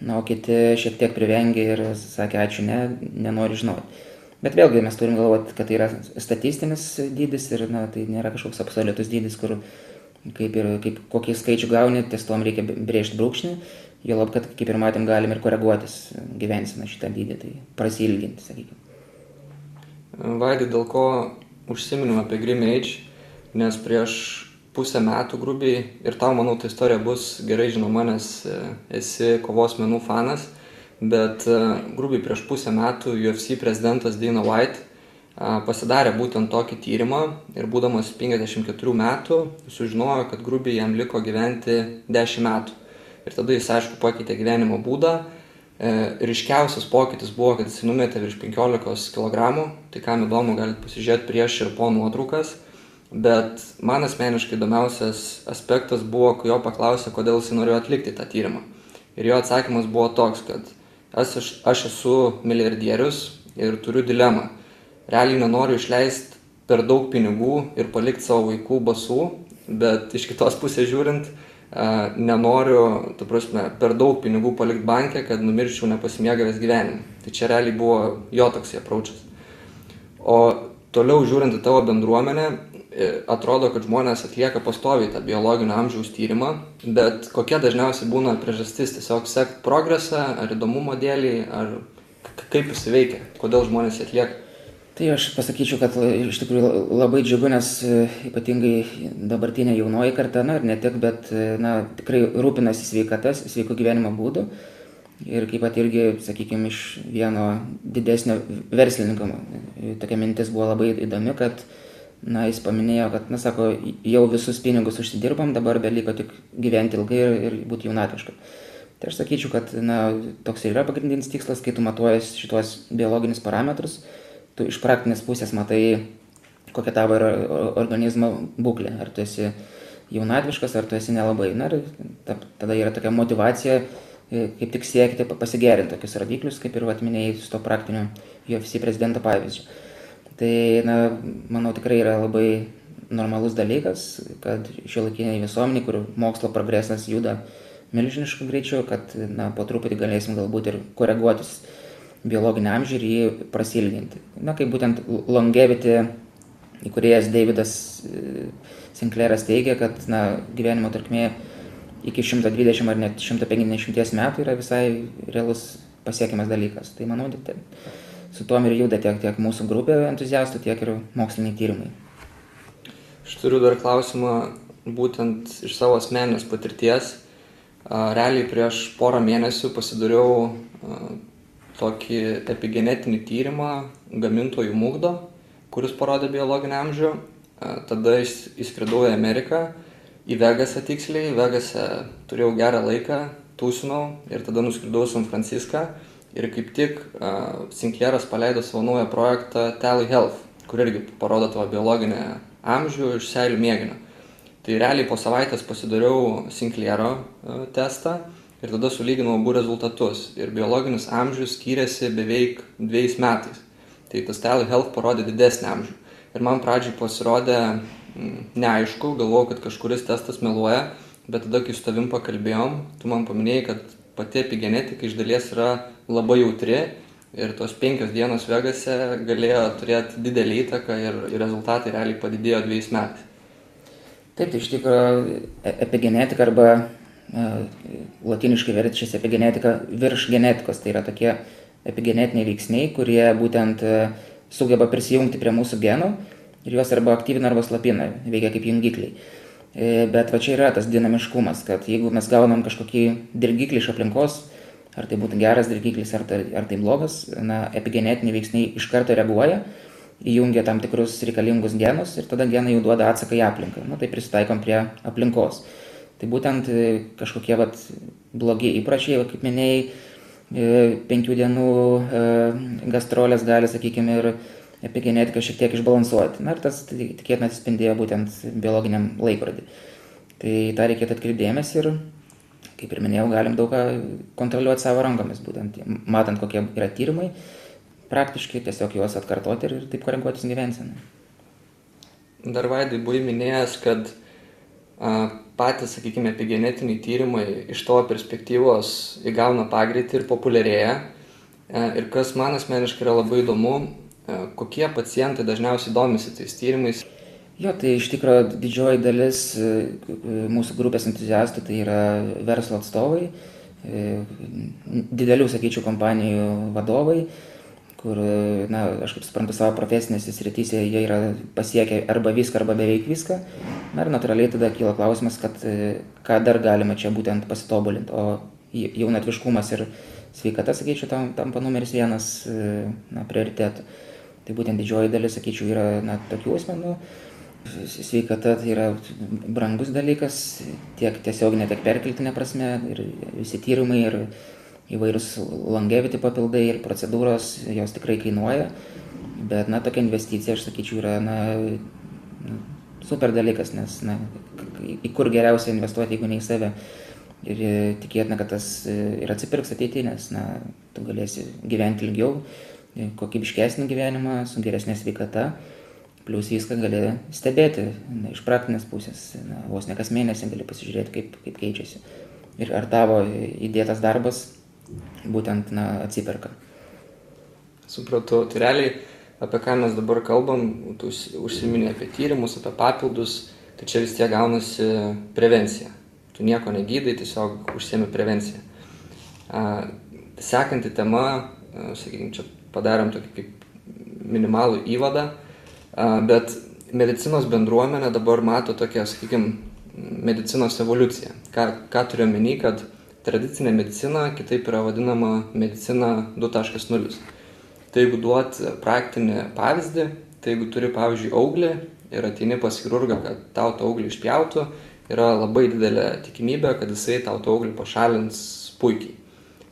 na, 0.00 0.18
o 0.18 0.22
kiti 0.26 0.76
šiek 0.78 0.98
tiek 1.00 1.16
privengė 1.16 1.64
ir 1.74 1.82
sakė, 1.98 2.40
ačiū, 2.44 2.64
ne, 2.66 2.78
nenoriu 3.26 3.58
žinoti. 3.58 4.04
Bet 4.44 4.54
vėlgi 4.54 4.84
mes 4.84 4.94
turim 4.94 5.16
galvoti, 5.18 5.54
kad 5.58 5.66
tai 5.66 5.78
yra 5.80 5.88
statistinis 6.22 6.84
dydis 7.14 7.48
ir 7.50 7.66
na, 7.72 7.88
tai 7.90 8.06
nėra 8.06 8.30
kažkoks 8.34 8.62
absoliutus 8.62 9.10
dydis, 9.10 9.34
kur 9.40 9.56
kaip 10.36 10.56
ir 10.60 10.68
kaip 10.84 11.00
kokį 11.10 11.34
skaičių 11.40 11.70
gauni, 11.72 12.04
ties 12.06 12.26
tom 12.28 12.44
reikia 12.46 12.62
brėžti 12.62 13.18
brūkšnį 13.18 13.54
Juolab, 14.06 14.30
kad 14.30 14.44
kaip 14.54 14.68
ir 14.70 14.78
matėm, 14.78 15.08
galim 15.08 15.32
ir 15.34 15.40
koreguotis 15.42 16.12
gyvenseną 16.38 16.86
šitą 16.86 17.10
dydį, 17.10 17.36
tai 17.40 17.50
prasilginti, 17.78 18.44
sakykime. 18.44 18.78
Vaidai, 20.38 20.68
dėl 20.70 20.84
ko 20.86 21.02
užsiminiau 21.70 22.20
apie 22.22 22.38
Grim 22.38 22.62
Age, 22.62 23.00
nes 23.58 23.78
prieš 23.82 24.14
pusę 24.78 25.02
metų 25.02 25.42
grubiai, 25.42 25.82
ir 26.06 26.16
tau, 26.20 26.30
manau, 26.38 26.54
ta 26.54 26.70
istorija 26.70 27.02
bus 27.02 27.40
gerai 27.46 27.68
žinoma, 27.74 28.06
nes 28.06 28.30
e, 28.46 28.58
esi 29.02 29.34
kovos 29.42 29.76
menų 29.82 29.98
fanas, 30.06 30.46
bet 31.02 31.44
e, 31.50 31.58
grubiai 31.98 32.22
prieš 32.22 32.46
pusę 32.46 32.70
metų 32.74 33.18
UFC 33.18 33.58
prezidentas 33.58 34.16
Dana 34.22 34.46
White 34.46 34.86
pasidarė 35.38 36.16
būtent 36.18 36.50
tokį 36.50 36.80
tyrimą 36.82 37.20
ir 37.54 37.68
būdamas 37.70 38.10
54 38.18 38.94
metų 39.00 39.38
sužinojo, 39.70 40.26
kad 40.32 40.42
grubiai 40.42 40.80
jam 40.80 40.96
liko 40.98 41.20
gyventi 41.22 41.78
10 42.10 42.42
metų. 42.42 42.74
Ir 43.28 43.36
tada 43.36 43.54
jis, 43.54 43.68
aišku, 43.70 43.98
pakeitė 44.02 44.34
gyvenimo 44.38 44.80
būdą. 44.82 45.12
E, 45.78 45.90
ryškiausias 46.26 46.88
pokytis 46.90 47.30
buvo, 47.30 47.52
kad 47.60 47.68
jis 47.70 47.84
numetė 47.86 48.22
virš 48.24 48.38
15 48.40 49.12
kg, 49.14 49.68
tai 49.92 50.02
kam 50.02 50.24
įdomu, 50.26 50.56
galite 50.58 50.82
pasižiūrėti 50.82 51.28
prieš 51.28 51.60
ir 51.62 51.70
po 51.78 51.92
nuotraukas. 51.94 52.56
Bet 53.08 53.62
man 53.80 54.04
asmeniškai 54.04 54.58
įdomiausias 54.58 55.48
aspektas 55.48 56.02
buvo, 56.04 56.34
kai 56.36 56.50
jo 56.50 56.58
paklausė, 56.60 57.12
kodėl 57.14 57.40
jis 57.40 57.54
norėjo 57.56 57.78
atlikti 57.80 58.12
tą 58.12 58.26
tyrimą. 58.28 58.60
Ir 59.16 59.30
jo 59.30 59.38
atsakymas 59.40 59.88
buvo 59.88 60.10
toks, 60.12 60.44
kad 60.44 60.68
aš, 61.16 61.62
aš 61.64 61.86
esu 61.88 62.16
milijardierius 62.44 63.22
ir 63.56 63.80
turiu 63.80 64.04
dilemą. 64.04 64.50
Realiai 65.08 65.40
nenoriu 65.40 65.78
išleisti 65.80 66.36
per 66.68 66.84
daug 66.84 67.08
pinigų 67.12 67.70
ir 67.80 67.88
palikti 67.94 68.26
savo 68.28 68.50
vaikų 68.50 68.82
basų, 68.90 69.20
bet 69.68 70.12
iš 70.14 70.28
kitos 70.28 70.60
pusės 70.60 70.90
žiūrint, 70.92 71.32
nenoriu, 72.16 73.14
tu 73.16 73.24
prasme, 73.28 73.70
per 73.80 73.96
daug 73.96 74.20
pinigų 74.24 74.54
palikti 74.56 74.84
bankę, 74.88 75.24
kad 75.28 75.40
numirčiau 75.44 75.88
nepasimėgavęs 75.90 76.60
gyvenimu. 76.60 77.02
Tai 77.24 77.32
čia 77.32 77.48
realiai 77.48 77.76
buvo 77.76 77.98
jo 78.32 78.52
toks 78.52 78.76
apraučias. 78.78 79.24
O 80.20 80.38
toliau 80.92 81.24
žiūrint 81.28 81.56
į 81.56 81.62
tavo 81.64 81.82
bendruomenę, 81.88 82.48
atrodo, 83.30 83.70
kad 83.74 83.86
žmonės 83.86 84.24
atlieka 84.26 84.62
pastoviai 84.64 85.12
tą 85.12 85.22
biologinio 85.24 85.76
amžiaus 85.78 86.10
tyrimą, 86.16 86.54
bet 86.82 87.30
kokia 87.34 87.60
dažniausiai 87.62 88.10
būna 88.10 88.34
priežastis 88.42 88.96
tiesiog 88.96 89.28
sekti 89.30 89.62
progresą, 89.64 90.24
ar 90.42 90.52
įdomumo 90.54 90.96
dėlį, 90.98 91.32
ar 91.52 91.78
kaip 92.52 92.70
jis 92.72 92.84
veikia, 92.92 93.22
kodėl 93.38 93.66
žmonės 93.68 94.02
atlieka. 94.04 94.44
Tai 94.98 95.12
aš 95.14 95.28
pasakyčiau, 95.36 95.78
kad 95.78 95.94
iš 95.94 96.40
tikrųjų 96.42 96.88
labai 96.98 97.20
džiugu, 97.22 97.46
nes 97.52 97.66
e, 97.86 98.08
ypatingai 98.32 99.12
dabartinė 99.30 99.76
jaunoji 99.78 100.14
karta, 100.16 100.42
na 100.42 100.56
ir 100.58 100.66
ne 100.66 100.74
tik, 100.82 100.96
bet 100.98 101.28
e, 101.30 101.52
na, 101.62 101.84
tikrai 102.00 102.24
rūpinasi 102.34 102.82
sveikatas, 102.82 103.44
sveiko 103.46 103.76
gyvenimo 103.78 104.10
būdu. 104.16 104.48
Ir 105.22 105.46
kaip 105.50 105.62
pat 105.62 105.78
irgi, 105.78 106.16
sakykime, 106.26 106.72
iš 106.72 106.80
vieno 107.14 107.44
didesnio 107.82 108.40
verslininko, 108.74 109.30
e, 109.30 109.94
tokia 110.02 110.18
mintis 110.18 110.50
buvo 110.50 110.66
labai 110.72 110.90
įdomi, 111.06 111.36
kad 111.38 111.62
na, 112.22 112.46
jis 112.48 112.60
paminėjo, 112.64 113.08
kad, 113.14 113.28
na, 113.32 113.38
sako, 113.40 113.70
jau 114.06 114.24
visus 114.30 114.58
pinigus 114.62 114.98
užsidirbam, 115.02 115.52
dabar 115.56 115.78
beliko 115.82 116.14
tik 116.16 116.32
gyventi 116.58 116.98
ilgai 116.98 117.20
ir, 117.20 117.36
ir 117.48 117.58
būti 117.70 117.88
jaunatviška. 117.88 118.34
Tai 118.98 119.10
aš 119.10 119.20
sakyčiau, 119.20 119.52
kad, 119.52 119.70
na, 119.78 119.98
toks 120.46 120.66
ir 120.66 120.74
yra 120.74 120.82
pagrindinis 120.88 121.30
tikslas, 121.30 121.62
kai 121.62 121.74
tu 121.74 121.84
matuojas 121.84 122.32
šitos 122.38 122.74
biologinius 122.90 123.42
parametrus, 123.44 124.00
tu 124.58 124.66
iš 124.66 124.80
praktinės 124.82 125.22
pusės 125.22 125.54
matai, 125.54 125.82
kokia 126.74 126.96
tavo 126.96 127.14
yra 127.18 127.30
organizmo 127.78 128.32
būklė, 128.58 128.96
ar 128.98 129.12
tu 129.14 129.22
esi 129.22 129.52
jaunatviškas, 130.14 130.74
ar 130.74 130.88
tu 130.90 130.98
esi 130.98 131.14
nelabai. 131.14 131.52
Na, 131.54 131.70
ir 131.70 132.42
tada 132.58 132.74
yra 132.74 132.90
tokia 132.94 133.14
motivacija 133.14 133.78
e, 133.78 134.48
kaip 134.58 134.72
tik 134.74 134.88
siekti 134.88 135.28
pasigerinti 135.30 135.94
tokius 135.94 136.18
rodiklius, 136.18 136.58
kaip 136.62 136.74
ir 136.74 136.88
atminėjai 136.90 137.36
su 137.38 137.52
to 137.54 137.62
praktiniu 137.62 138.08
UFC 138.50 138.82
prezidento 138.82 139.22
pavyzdžiu. 139.22 139.68
Tai, 140.38 140.82
na, 140.86 140.96
manau, 141.50 141.72
tikrai 141.74 141.98
yra 141.98 142.18
labai 142.22 142.68
normalus 143.10 143.56
dalykas, 143.58 144.04
kad 144.44 144.68
šiuolaikiniai 144.86 145.40
visuomeniai, 145.42 145.82
kur 145.86 146.02
mokslo 146.20 146.52
progresas 146.54 147.08
juda 147.10 147.40
milžinišku 147.96 148.46
greičiu, 148.46 148.84
kad, 148.86 149.14
na, 149.16 149.48
po 149.56 149.66
truputį 149.66 149.98
galėsim 149.98 150.36
galbūt 150.38 150.70
ir 150.70 150.80
koreguotis 150.98 151.56
biologinį 152.28 152.70
amžių 152.74 152.96
ir 152.98 153.06
jį 153.08 153.28
prasilginti. 153.54 154.20
Na, 154.38 154.54
kaip 154.58 154.70
būtent 154.70 155.02
longevity 155.08 156.02
įkurėjas 156.86 157.30
Davidas 157.34 157.72
e, 158.06 158.48
Sinclairas 158.98 159.46
teigia, 159.48 159.74
kad, 159.80 159.96
na, 160.10 160.42
gyvenimo 160.54 160.92
trukmė 160.94 161.30
iki 162.06 162.22
120 162.22 162.92
ar 162.92 163.00
net 163.00 163.22
150 163.22 164.14
metų 164.18 164.44
yra 164.44 164.54
visai 164.58 164.84
realus 165.26 165.72
pasiekiamas 166.06 166.50
dalykas. 166.50 166.92
Tai 166.94 167.08
manau, 167.10 167.30
tai 167.32 167.56
su 168.32 168.44
tuom 168.44 168.66
ir 168.68 168.76
juda 168.82 168.98
tiek, 169.00 169.20
tiek 169.22 169.38
mūsų 169.40 169.66
grupė 169.70 169.96
entuziastų, 170.10 170.60
tiek 170.64 170.82
ir 170.84 170.94
moksliniai 171.18 171.56
tyrimai. 171.58 171.90
Aš 173.24 173.38
turiu 173.42 173.60
dar 173.60 173.76
klausimą 173.80 174.34
būtent 174.88 175.50
iš 175.68 175.76
savo 175.76 175.98
asmeninės 176.00 176.46
patirties. 176.48 177.16
Realiai 177.88 178.46
prieš 178.48 178.82
porą 178.98 179.20
mėnesių 179.24 179.72
pasidariau 179.76 180.54
tokį 181.78 182.20
epigenetinį 182.52 183.18
tyrimą 183.28 183.72
gamintojų 184.12 184.74
mūgdo, 184.76 185.12
kuris 185.72 185.94
parodė 185.96 186.30
biologinį 186.32 186.78
amžių. 186.82 187.12
Tada 187.88 188.18
įskridau 188.22 189.04
į 189.08 189.12
Ameriką, 189.12 189.72
į 190.28 190.36
Vegasą 190.38 190.82
tiksliai, 190.86 191.32
Vegasą 191.36 191.86
turėjau 192.30 192.52
gerą 192.58 192.84
laiką, 192.84 193.22
tūsinau 193.58 194.02
ir 194.30 194.44
tada 194.46 194.62
nuskridau 194.62 195.06
į 195.06 195.12
San 195.14 195.26
Franciską 195.26 195.88
ir 196.36 196.48
kaip 196.52 196.72
tik 196.76 196.98
uh, 197.00 197.68
Sinclairas 197.74 198.26
paleido 198.28 198.62
savo 198.62 198.82
naują 198.82 199.06
projektą 199.12 199.72
Tally 199.80 200.08
Health, 200.10 200.42
kur 200.68 200.82
irgi 200.84 201.04
parodo 201.20 201.48
tavo 201.52 201.66
biologinę 201.70 202.40
amžių 202.62 203.14
iš 203.18 203.30
seilių 203.32 203.60
mėginio. 203.62 203.96
Tai 204.66 204.80
realiai 204.82 205.08
po 205.08 205.16
savaitės 205.16 205.64
pasidariau 205.64 206.48
Sinclairo 206.52 207.12
uh, 207.16 207.64
testą 207.72 208.18
ir 208.62 208.74
tada 208.74 208.90
sulyginau 208.90 209.38
abu 209.38 209.54
rezultatus. 209.56 210.32
Ir 210.36 210.52
biologinis 210.54 211.08
amžius 211.08 211.56
skyrėsi 211.56 212.12
beveik 212.14 212.60
dviejais 212.78 213.16
metais. 213.22 213.62
Tai 214.08 214.24
tas 214.26 214.42
Tally 214.42 214.68
Health 214.68 214.92
parodė 214.96 215.24
didesnį 215.28 215.72
amžių. 215.72 215.96
Ir 216.36 216.44
man 216.44 216.60
pradžiai 216.60 216.96
pasirodė 216.98 217.58
neaišku, 218.58 219.14
galvojau, 219.18 219.52
kad 219.52 219.62
kažkuris 219.64 220.04
testas 220.08 220.40
meluoja, 220.44 220.90
bet 221.28 221.44
tada, 221.46 221.62
kai 221.64 221.74
su 221.76 221.84
tavim 221.84 222.08
pakalbėjom, 222.12 222.80
tu 223.00 223.10
man 223.10 223.26
paminėjai, 223.28 223.64
kad 223.68 223.97
pati 224.18 224.42
epigenetika 224.42 225.06
iš 225.06 225.16
dalies 225.18 225.52
yra 225.54 225.70
labai 226.10 226.40
jautri 226.42 226.80
ir 227.36 227.54
tos 227.58 227.74
penkios 227.76 228.12
dienos 228.14 228.46
Vegase 228.48 228.94
galėjo 229.28 229.64
turėti 229.80 230.22
didelį 230.24 230.60
įtaką 230.64 230.96
ir, 231.02 231.18
rezultatai 231.40 231.92
realiai 231.94 232.20
padidėjo 232.20 232.62
dviejais 232.64 232.92
metais. 232.94 233.26
Taip, 234.38 234.52
tai 234.52 234.60
iš 234.62 234.70
tikrųjų 234.70 235.36
e, 235.66 235.74
epigenetika 235.84 236.44
arba 236.46 236.68
e, 236.70 237.46
latiniškai 238.32 238.74
verčiasi 238.76 239.18
epigenetika 239.18 239.74
virš 239.90 240.28
genetikos, 240.30 240.78
tai 240.82 240.92
yra 240.94 241.02
tokie 241.06 241.32
epigenetiniai 241.88 242.46
veiksniai, 242.46 242.92
kurie 242.94 243.24
būtent 243.38 243.82
e, 243.82 243.96
sugeba 244.54 244.86
prisijungti 244.90 245.40
prie 245.42 245.52
mūsų 245.56 245.80
genų 245.82 246.12
ir 246.68 246.78
juos 246.78 246.94
arba 246.94 247.16
aktyvina 247.18 247.50
arba 247.50 247.64
slapina, 247.66 248.08
veikia 248.30 248.52
kaip 248.54 248.70
jungikliai. 248.70 249.12
E, 249.74 250.06
bet 250.10 250.32
va 250.32 250.40
čia 250.40 250.54
yra 250.56 250.70
tas 250.74 250.88
dinamiškumas, 250.88 251.60
kad 251.66 251.88
jeigu 251.88 252.10
mes 252.14 252.28
gaunam 252.30 252.62
kažkokį 252.64 253.02
dirgiklį 253.36 253.82
iš 253.82 253.90
aplinkos, 253.92 254.40
ar 254.98 255.06
tai 255.10 255.18
būtų 255.20 255.38
geras 255.38 255.68
dirgiklis, 255.70 256.14
ar 256.16 256.24
tai, 256.28 256.40
ar 256.56 256.66
tai 256.70 256.78
blogas, 256.80 257.20
na, 257.36 257.66
epigenetiniai 257.76 258.34
veiksniai 258.34 258.72
iš 258.80 258.88
karto 258.90 259.14
reaguoja, 259.14 259.60
įjungia 260.24 260.64
tam 260.66 260.80
tikrus 260.82 261.20
reikalingus 261.22 261.76
genus 261.78 262.16
ir 262.18 262.26
tada 262.26 262.48
genai 262.50 262.74
jau 262.74 262.82
duoda 262.88 263.12
atsaką 263.12 263.36
į 263.38 263.44
aplinką. 263.46 263.84
Na, 263.86 264.00
tai 264.00 264.08
prisitaikom 264.10 264.64
prie 264.64 264.80
aplinkos. 265.06 265.62
Tai 266.18 266.30
būtent 266.32 266.66
e, 266.72 266.86
kažkokie 267.20 267.58
vat, 267.60 267.76
blogi 268.34 268.72
įpračiai, 268.80 269.20
kaip 269.28 269.44
minėjai, 269.46 269.82
e, 269.84 270.70
penkių 271.12 271.36
dienų 271.38 271.68
gastrolės 272.90 273.44
gali, 273.46 273.70
sakykime, 273.70 274.18
ir 274.18 274.32
epigenetiką 274.84 275.42
šiek 275.42 275.58
tiek 275.58 275.74
išbalansuoti. 275.74 276.44
Na 276.46 276.54
ir 276.54 276.62
tas 276.62 276.84
tikėtina 276.88 277.48
atsispindėjo 277.48 277.96
būtent 277.98 278.38
biologiniam 278.62 279.10
laikrodį. 279.22 279.66
Tai 280.38 280.54
tą 280.78 280.86
reikėtų 280.86 281.16
atkreipdėmės 281.16 281.72
ir, 281.80 281.90
kaip 282.78 282.94
ir 282.94 283.02
minėjau, 283.02 283.26
galim 283.32 283.56
daug 283.58 283.72
ką 283.72 283.82
kontroliuoti 284.38 284.84
savo 284.84 285.02
rankomis, 285.02 285.42
būtent 285.42 285.80
matant, 286.06 286.38
kokie 286.38 286.62
yra 286.62 286.86
tyrimai, 286.94 287.32
praktiškai 288.12 288.62
tiesiog 288.68 288.94
juos 289.00 289.18
atkartoti 289.18 289.66
ir, 289.66 289.76
ir 289.80 289.90
taip 289.90 290.06
koreguotis 290.06 290.46
gyvenseną. 290.46 290.94
Dar 292.46 292.70
vaidai 292.70 293.02
buvai 293.02 293.18
minėjęs, 293.26 293.74
kad 293.82 294.06
a, 295.02 295.26
patys, 295.58 295.96
sakykime, 295.98 296.30
epigenetiniai 296.36 297.02
tyrimai 297.02 297.46
iš 297.74 297.82
tavo 297.88 298.04
perspektyvos 298.06 298.92
įgauna 299.26 299.66
pagreitį 299.72 300.20
ir 300.20 300.28
populiarėja. 300.30 300.92
A, 301.02 301.88
ir 301.98 302.06
kas 302.14 302.36
man 302.38 302.54
asmeniškai 302.54 303.02
yra 303.02 303.18
labai 303.18 303.42
įdomu, 303.42 303.74
E, 303.82 304.07
kokie 304.58 304.88
pacientai 304.94 305.46
dažniausiai 305.46 305.94
domisi 305.94 306.34
tais 306.36 306.56
tyrimais? 306.58 307.04
Jo, 307.58 307.72
tai 307.74 307.96
iš 307.98 308.06
tikrųjų 308.12 308.58
didžioji 308.62 309.00
dalis 309.02 309.38
e, 309.58 309.68
mūsų 310.52 310.76
grupės 310.78 311.08
entuziastų 311.10 311.64
tai 311.66 311.80
yra 311.82 312.00
verslo 312.46 312.78
atstovai, 312.78 313.30
e, 313.82 314.02
didelių, 314.86 315.48
sakyčiau, 315.50 315.82
kompanijų 315.82 316.44
vadovai, 316.76 317.24
kur, 317.98 318.20
na, 318.70 318.84
aš 319.02 319.16
kaip 319.16 319.26
suprantu, 319.26 319.56
savo 319.56 319.74
profesinėse 319.74 320.30
srityse 320.36 320.84
jie 320.84 321.02
yra 321.02 321.16
pasiekę 321.56 322.04
arba 322.14 322.30
viską, 322.36 322.60
arba 322.60 322.76
beveik 322.78 323.08
viską. 323.10 323.40
Na 323.98 324.04
ir 324.04 324.12
natūraliai 324.14 324.52
tada 324.52 324.70
kyla 324.70 324.92
klausimas, 324.94 325.40
kad 325.42 325.58
ką 326.28 326.36
dar 326.46 326.60
galima 326.62 326.94
čia 326.94 327.10
būtent 327.10 327.48
pasitobulinti. 327.50 328.14
O 328.14 328.38
jaunatviškumas 328.70 329.72
ir 329.74 329.88
sveikata, 330.36 330.76
sakyčiau, 330.78 331.10
tam, 331.10 331.32
tampa 331.34 331.58
numeris 331.64 331.90
vienas 331.96 332.30
na, 332.46 333.26
prioritetų. 333.26 333.82
Tai 334.48 334.54
būtent 334.56 334.80
didžioji 334.80 335.10
dalis, 335.12 335.34
sakyčiau, 335.36 335.66
yra 335.68 335.86
na, 336.00 336.14
tokių 336.30 336.54
asmenų. 336.56 336.94
Sveikata 337.92 338.54
tai 338.56 338.70
yra 338.72 338.86
brangus 339.44 339.90
dalykas, 339.92 340.38
tiek 340.96 341.18
tiesioginė, 341.26 341.66
tiek 341.68 341.82
perkeltinė 341.84 342.32
prasme. 342.32 342.70
Ir 342.88 343.02
visi 343.34 343.60
tyrimai 343.60 343.98
ir 344.06 344.16
įvairūs 344.96 345.26
longevity 345.74 346.20
papildai 346.22 346.62
ir 346.70 346.78
procedūros, 346.80 347.50
jos 347.68 347.92
tikrai 347.92 348.16
kainuoja. 348.22 348.70
Bet, 349.50 349.68
na, 349.68 349.82
tokia 349.84 350.00
investicija, 350.06 350.56
aš 350.56 350.64
sakyčiau, 350.70 351.02
yra, 351.02 351.18
na, 351.20 351.36
super 353.04 353.36
dalykas, 353.36 353.74
nes, 353.76 353.98
na, 354.08 354.16
į 354.80 355.12
kur 355.12 355.28
geriausia 355.34 355.74
investuoti, 355.74 356.16
jeigu 356.16 356.32
ne 356.32 356.40
į 356.40 356.46
save. 356.48 356.72
Ir 357.44 357.60
tikėtina, 358.00 358.40
kad 358.40 358.48
tas 358.56 358.72
ir 358.88 359.28
atsipirks 359.36 359.76
ateityje, 359.76 360.08
nes, 360.08 360.32
na, 360.32 360.48
tu 360.96 361.04
galėsi 361.04 361.44
gyventi 361.68 362.08
ilgiau, 362.08 362.38
kokybiškesnį 363.18 363.86
gyvenimą, 363.90 364.40
su 364.50 364.62
geresnė 364.64 364.96
sveikata, 364.98 365.52
plus 366.28 366.50
viską 366.52 366.76
gali 366.82 367.02
stebėti 367.32 367.86
na, 368.12 368.32
iš 368.34 368.42
praktinės 368.44 368.84
pusės, 368.90 369.30
na, 369.48 369.62
vos 369.70 369.88
ne 369.88 369.96
kas 369.96 370.10
mėnesį 370.12 370.50
gali 370.52 370.66
pasižiūrėti, 370.68 371.12
kaip, 371.14 371.36
kaip 371.44 371.60
keičiasi. 371.62 372.02
Ir 372.60 372.72
ar 372.76 372.88
tavo 372.90 373.22
įdėtas 373.24 374.02
darbas 374.04 374.42
būtent 375.24 375.70
na, 375.72 376.02
atsiperka. 376.04 376.50
Supratau, 377.88 378.42
tai 378.50 378.60
realiai 378.60 378.90
apie 379.40 379.60
ką 379.64 379.78
mes 379.80 379.94
dabar 379.96 380.20
kalbam, 380.26 380.66
tu 381.00 381.08
užsiminė 381.40 381.94
apie 381.94 382.10
tyrimus, 382.12 382.58
apie 382.58 382.74
papildus, 382.76 383.38
tai 383.78 383.88
čia 383.88 384.02
vis 384.04 384.16
tiek 384.18 384.28
gaunasi 384.32 384.90
prevencija. 385.38 385.94
Tu 386.36 386.44
nieko 386.44 386.74
negydai, 386.74 387.16
tiesiog 387.18 387.72
užsiemi 387.78 388.10
prevenciją. 388.12 388.60
Sekanti 390.38 390.92
tema, 390.94 391.24
sakykime, 391.72 392.30
čia 392.36 392.44
padarėm 392.78 393.12
tokį 393.14 393.34
kaip 393.36 393.66
minimalų 394.28 394.82
įvadą, 394.96 395.28
bet 396.28 396.54
medicinos 396.92 397.48
bendruomenė 397.50 398.12
dabar 398.14 398.42
mato 398.44 398.74
tokią, 398.76 399.04
sakykime, 399.08 399.56
medicinos 399.98 400.78
evoliuciją. 400.80 401.34
Ką, 401.54 401.66
ką 401.92 402.04
turiu 402.12 402.24
omeny, 402.28 402.54
kad 402.60 402.84
tradicinė 403.26 403.74
medicina 403.76 404.28
kitaip 404.36 404.68
yra 404.70 404.84
vadinama 404.86 405.32
medicina 405.52 406.30
2.0. 406.38 407.18
Tai 407.88 408.04
jeigu 408.04 408.20
duot 408.22 408.60
praktinį 408.84 409.48
pavyzdį, 409.56 410.06
tai 410.44 410.54
jeigu 410.54 410.68
turi, 410.72 410.92
pavyzdžiui, 410.94 411.32
auglį 411.36 411.72
ir 412.14 412.28
ateini 412.28 412.60
pas 412.60 412.76
chirurgą, 412.80 413.18
kad 413.24 413.42
tau 413.56 413.74
tą 413.76 413.88
auglį 413.88 414.12
išpjautų, 414.12 414.66
yra 415.12 415.32
labai 415.40 415.66
didelė 415.72 416.08
tikimybė, 416.28 416.76
kad 416.80 416.92
jisai 416.92 417.20
tau 417.26 417.40
tą 417.42 417.56
auglį 417.56 417.74
pašalins 417.76 418.38
puikiai. 418.80 419.17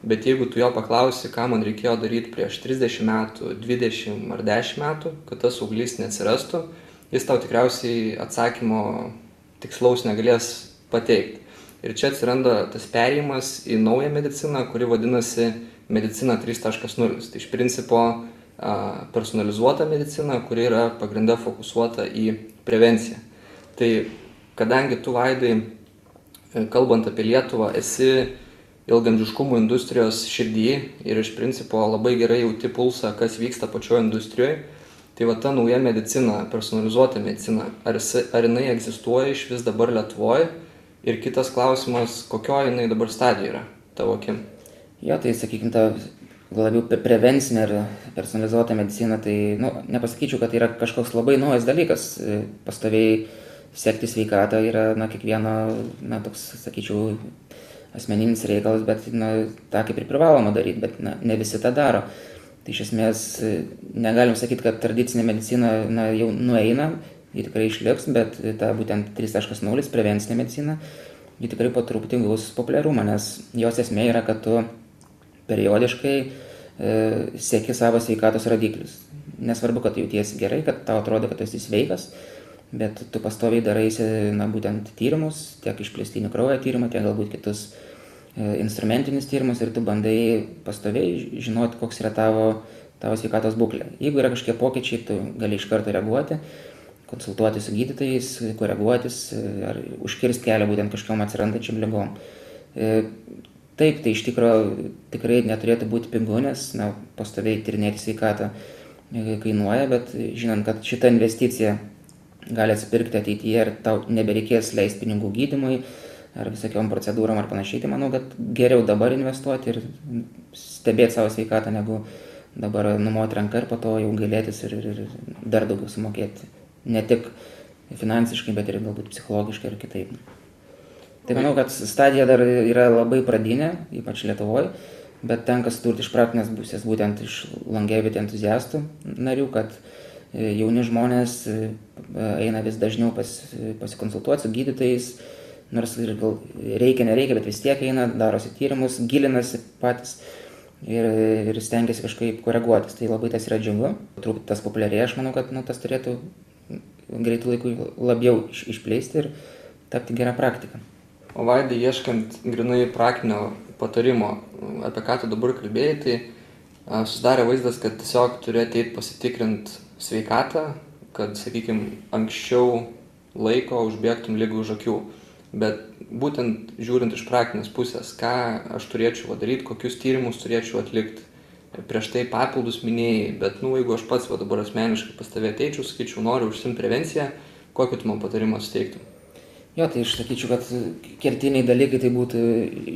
Bet 0.07 0.27
jeigu 0.27 0.47
tu 0.47 0.61
jo 0.61 0.69
paklausi, 0.71 1.33
ką 1.35 1.49
man 1.51 1.65
reikėjo 1.67 1.97
daryti 1.99 2.31
prieš 2.31 2.61
30 2.63 3.03
metų, 3.09 3.57
20 3.59 4.29
ar 4.37 4.45
10 4.47 4.79
metų, 4.79 5.11
kad 5.27 5.41
tas 5.43 5.59
auglys 5.65 5.97
neatsirastų, 5.99 6.61
jis 7.11 7.27
tau 7.27 7.41
tikriausiai 7.43 8.13
atsakymo 8.23 8.85
tikslaus 9.65 10.05
negalės 10.07 10.53
pateikti. 10.93 11.43
Ir 11.83 11.97
čia 11.99 12.13
atsiranda 12.13 12.55
tas 12.71 12.87
perėjimas 12.91 13.67
į 13.67 13.81
naują 13.83 14.13
mediciną, 14.15 14.63
kuri 14.71 14.87
vadinasi 14.91 15.51
medicina 15.91 16.39
3.0. 16.39 17.19
Tai 17.31 17.43
iš 17.43 17.51
principo 17.51 18.01
personalizuota 19.13 19.85
medicina, 19.91 20.39
kuri 20.47 20.71
yra 20.71 20.87
pagrindę 21.01 21.37
fokusuota 21.37 22.07
į 22.07 22.31
prevenciją. 22.67 23.19
Tai 23.77 23.91
kadangi 24.57 25.03
tu 25.03 25.13
vaidai, 25.19 25.53
kalbant 26.73 27.11
apie 27.11 27.27
Lietuvą, 27.27 27.75
esi 27.77 28.37
ilgamžiškumo 28.87 29.59
industrijos 29.59 30.25
širdį 30.31 30.67
ir 31.07 31.21
iš 31.21 31.33
principo 31.37 31.83
labai 31.91 32.15
gerai 32.21 32.43
jauti 32.45 32.71
pulsą, 32.71 33.13
kas 33.19 33.39
vyksta 33.41 33.69
pačioje 33.71 34.05
industrijoje, 34.05 34.59
tai 35.19 35.27
va 35.27 35.35
ta 35.41 35.53
nauja 35.55 35.79
medicina, 35.83 36.45
personalizuota 36.53 37.23
medicina, 37.23 37.71
ar, 37.85 37.99
ar 37.99 38.47
jinai 38.47 38.69
egzistuoja 38.75 39.33
iš 39.33 39.47
vis 39.51 39.65
dabar 39.67 39.91
Lietuvoje 39.95 40.51
ir 41.07 41.19
kitas 41.23 41.51
klausimas, 41.55 42.21
kokioje 42.31 42.71
jinai 42.71 42.87
dabar 42.93 43.11
stadijoje 43.11 43.55
yra 43.55 43.65
tavo 43.97 44.19
akim. 44.21 44.45
Jo, 45.03 45.19
tai 45.23 45.35
sakykime, 45.37 45.73
ta 45.73 45.91
labiau 46.55 46.85
prevencinė 46.87 47.65
ir 47.67 47.75
personalizuota 48.17 48.77
medicina, 48.79 49.19
tai 49.23 49.57
nu, 49.61 49.73
nepasakyčiau, 49.91 50.41
kad 50.41 50.53
tai 50.53 50.61
yra 50.61 50.71
kažkoks 50.79 51.15
labai 51.17 51.37
naujas 51.41 51.67
dalykas. 51.69 52.07
Pastoviai 52.67 53.27
sekti 53.77 54.09
sveikatą 54.09 54.63
yra 54.65 54.89
na, 54.97 55.09
kiekvieno, 55.13 55.57
na, 56.01 56.21
toks, 56.25 56.45
sakyčiau, 56.63 57.17
asmeninis 57.97 58.45
reikalas, 58.49 58.85
bet 58.87 59.09
na, 59.13 59.33
tą 59.73 59.83
kaip 59.89 60.01
ir 60.01 60.09
privaloma 60.09 60.53
daryti, 60.55 60.83
bet 60.85 60.99
na, 61.03 61.17
ne 61.23 61.37
visi 61.41 61.61
tą 61.63 61.73
daro. 61.75 62.05
Tai 62.67 62.75
iš 62.75 62.83
esmės 62.89 63.21
negalim 63.95 64.35
sakyti, 64.39 64.65
kad 64.67 64.81
tradicinė 64.83 65.23
medicina 65.27 65.73
na, 65.87 66.09
jau 66.17 66.33
nueina, 66.35 66.91
ji 67.37 67.45
tikrai 67.47 67.69
išliks, 67.69 68.09
bet 68.17 68.41
ta 68.61 68.73
būtent 68.77 69.13
3.0 69.19 69.91
prevencinė 69.93 70.39
medicina, 70.41 70.79
ji 71.41 71.51
tikrai 71.53 71.71
po 71.75 71.85
truputį 71.87 72.23
gaus 72.25 72.49
populiarumą, 72.57 73.05
nes 73.07 73.29
jos 73.55 73.81
esmė 73.83 74.09
yra, 74.11 74.25
kad 74.27 74.41
tu 74.45 74.63
periodiškai 75.51 76.15
e, 76.17 76.29
sėki 77.39 77.77
savo 77.77 78.01
sveikatos 78.03 78.49
rodiklius. 78.51 78.97
Nesvarbu, 79.37 79.83
kad 79.85 79.99
jautiesi 80.01 80.39
gerai, 80.41 80.63
kad 80.67 80.83
tau 80.89 81.03
atrodo, 81.03 81.29
kad 81.31 81.43
esi 81.45 81.61
sveikas, 81.61 82.09
bet 82.73 83.03
tu 83.13 83.23
pastoviai 83.23 83.65
daraisi, 83.65 84.05
na, 84.35 84.49
būtent 84.51 84.91
tyrimus, 84.99 85.57
tiek 85.65 85.79
išplėstinių 85.81 86.31
kraujo 86.33 86.59
tyrimą, 86.63 86.91
tiek 86.93 87.05
galbūt 87.07 87.31
kitus 87.37 87.69
e, 87.69 88.57
instrumentinius 88.63 89.29
tyrimus 89.31 89.63
ir 89.63 89.73
tu 89.75 89.85
bandai 89.87 90.19
pastoviai 90.67 91.41
žinoti, 91.43 91.79
koks 91.81 92.03
yra 92.03 92.13
tavo, 92.15 92.47
tavo 93.03 93.19
sveikatos 93.19 93.59
būklė. 93.59 93.93
Jeigu 94.03 94.23
yra 94.23 94.33
kažkokie 94.35 94.57
pokyčiai, 94.59 95.03
tu 95.07 95.19
gali 95.39 95.61
iš 95.61 95.69
karto 95.71 95.95
reaguoti, 95.95 96.41
konsultuoti 97.07 97.63
su 97.63 97.75
gydytojais, 97.77 98.33
koreguotis 98.59 99.21
e, 99.37 99.43
ar 99.71 99.83
užkirsti 100.07 100.49
kelią 100.49 100.71
būtent 100.73 100.95
kažkokiam 100.95 101.23
atsirandančiam 101.27 101.83
lygom. 101.83 102.17
E, 102.75 103.05
Taip, 103.77 103.99
tai 104.01 104.15
iš 104.17 104.23
tikrųjų 104.25 104.87
tikrai 105.13 105.43
neturėtų 105.45 105.85
būti 105.91 106.09
pigu, 106.09 106.39
nes 106.41 106.71
na, 106.79 106.95
pastoviai 107.19 107.61
tyrinėti 107.61 108.01
sveikatą 108.01 108.49
kainuoja, 109.13 109.85
bet 109.91 110.15
žinant, 110.17 110.65
kad 110.65 110.81
šita 110.81 111.11
investicija 111.13 111.75
gali 112.51 112.77
atsipirkti 112.77 113.19
ateityje 113.19 113.65
ir 113.65 113.73
tau 113.83 114.05
nebereikės 114.09 114.75
leisti 114.79 115.05
pinigų 115.05 115.33
gydimui 115.35 115.81
ar 116.37 116.51
visokiom 116.53 116.91
procedūrom 116.93 117.39
ar 117.41 117.49
panašiai, 117.49 117.81
tai 117.83 117.91
manau, 117.91 118.11
kad 118.13 118.35
geriau 118.57 118.85
dabar 118.87 119.15
investuoti 119.17 119.73
ir 119.73 119.81
stebėti 120.57 121.17
savo 121.17 121.31
sveikatą, 121.33 121.73
negu 121.73 122.03
dabar 122.57 122.95
numoti 123.01 123.39
ranką 123.39 123.63
ir 123.63 123.69
po 123.71 123.79
to 123.81 123.97
jau 124.03 124.13
galėtis 124.17 124.63
ir, 124.69 124.77
ir, 124.77 125.05
ir 125.07 125.39
dar 125.45 125.67
daugiau 125.69 125.89
sumokėti. 125.93 126.49
Ne 126.93 127.03
tik 127.09 127.29
finansiškai, 127.97 128.55
bet 128.57 128.69
ir 128.69 128.83
galbūt 128.83 129.13
psichologiškai 129.15 129.73
ir 129.73 129.79
kitaip. 129.81 130.13
Tai 131.27 131.35
manau, 131.39 131.57
kad 131.57 131.73
stadija 131.75 132.27
dar 132.29 132.43
yra 132.45 132.87
labai 132.93 133.23
pradinė, 133.27 133.73
ypač 133.99 134.23
Lietuvoje, 134.29 134.71
bet 135.27 135.47
tenka 135.49 135.73
suturti 135.75 136.05
iš 136.05 136.13
praktinės 136.13 136.53
pusės, 136.55 136.85
būtent 136.87 137.23
iš 137.25 137.41
longevity 137.65 138.21
entuziastų 138.21 138.83
narių, 139.17 139.49
kad 139.55 139.73
e, 139.75 140.53
jauni 140.61 140.85
žmonės 140.87 141.37
e, 141.51 141.57
eina 142.15 142.63
vis 142.65 142.79
dažniau 142.81 143.13
pas, 143.17 143.31
pasikonsultuoti 143.81 144.47
su 144.47 144.53
gydytojais, 144.55 145.11
nors 145.75 145.97
ir 145.99 146.15
gal 146.21 146.39
reikia, 146.83 147.07
nereikia, 147.09 147.37
bet 147.39 147.49
vis 147.49 147.61
tiek 147.65 147.83
eina, 147.83 148.07
darosi 148.07 148.53
tyrimus, 148.59 149.01
gilinasi 149.11 149.61
patys 149.83 150.21
ir, 150.87 151.09
ir 151.51 151.61
stengiasi 151.63 152.05
kažkaip 152.05 152.43
koreguotis. 152.45 152.99
Tai 152.99 153.11
labai 153.11 153.33
tas 153.35 153.49
yra 153.51 153.59
džiugu, 153.63 153.95
truputį 154.21 154.47
tas 154.51 154.63
populiarėja, 154.65 155.09
aš 155.09 155.17
manau, 155.19 155.35
kad 155.37 155.51
nu, 155.55 155.65
tas 155.67 155.81
turėtų 155.83 156.19
greitų 157.11 157.55
laikų 157.55 157.75
labiau 158.03 158.47
išplėsti 158.51 159.23
ir 159.23 159.33
tapti 159.93 160.17
gerą 160.19 160.35
praktiką. 160.39 160.81
O 161.37 161.45
vaidai, 161.45 161.77
ieškant 161.85 162.41
grinai 162.47 162.87
praktinio 162.93 163.51
patarimo, 163.81 164.39
apie 164.87 165.03
ką 165.05 165.21
tu 165.21 165.29
dabar 165.31 165.53
kalbėjai, 165.59 165.97
tai 166.03 166.17
susidarė 167.05 167.45
vaizdas, 167.51 167.81
kad 167.83 167.99
tiesiog 168.01 168.41
turi 168.45 168.63
ateiti 168.63 168.95
pasitikrinti 168.97 169.83
sveikatą, 170.03 170.71
kad, 171.17 171.37
sakykime, 171.41 172.03
anksčiau 172.17 172.85
laiko 173.37 173.85
užbėgtum 173.89 174.37
lygų 174.41 174.61
už 174.63 174.75
akių. 174.77 174.97
Bet 175.57 175.81
būtent 176.11 176.75
žiūrint 176.83 177.15
iš 177.17 177.25
praktinės 177.29 177.71
pusės, 177.73 178.13
ką 178.19 178.35
aš 178.77 178.89
turėčiau 178.93 179.39
daryti, 179.41 179.65
kokius 179.65 179.97
tyrimus 180.03 180.43
turėčiau 180.43 180.83
atlikti. 180.83 181.25
Prieš 181.89 182.09
tai 182.13 182.23
papildus 182.29 182.81
minėjai, 182.85 183.35
bet, 183.41 183.61
nu, 183.65 183.75
jeigu 183.77 183.97
aš 183.97 184.07
pats 184.09 184.31
va, 184.31 184.39
dabar 184.41 184.63
asmeniškai 184.63 185.17
pas 185.19 185.29
tave 185.29 185.51
ateičiau, 185.53 185.85
sakyčiau, 185.85 186.25
noriu 186.25 186.49
užsimti 186.49 186.81
prevenciją, 186.81 187.29
kokį 187.77 188.01
tu 188.01 188.09
man 188.09 188.23
patarimą 188.23 188.63
suteiktum? 188.65 189.03
Jo, 189.77 189.91
tai 189.93 190.07
aš 190.07 190.15
sakyčiau, 190.17 190.55
kad 190.55 190.71
kertiniai 191.21 191.67
dalykai 191.69 191.99
tai 192.01 192.09
būtų 192.15 192.43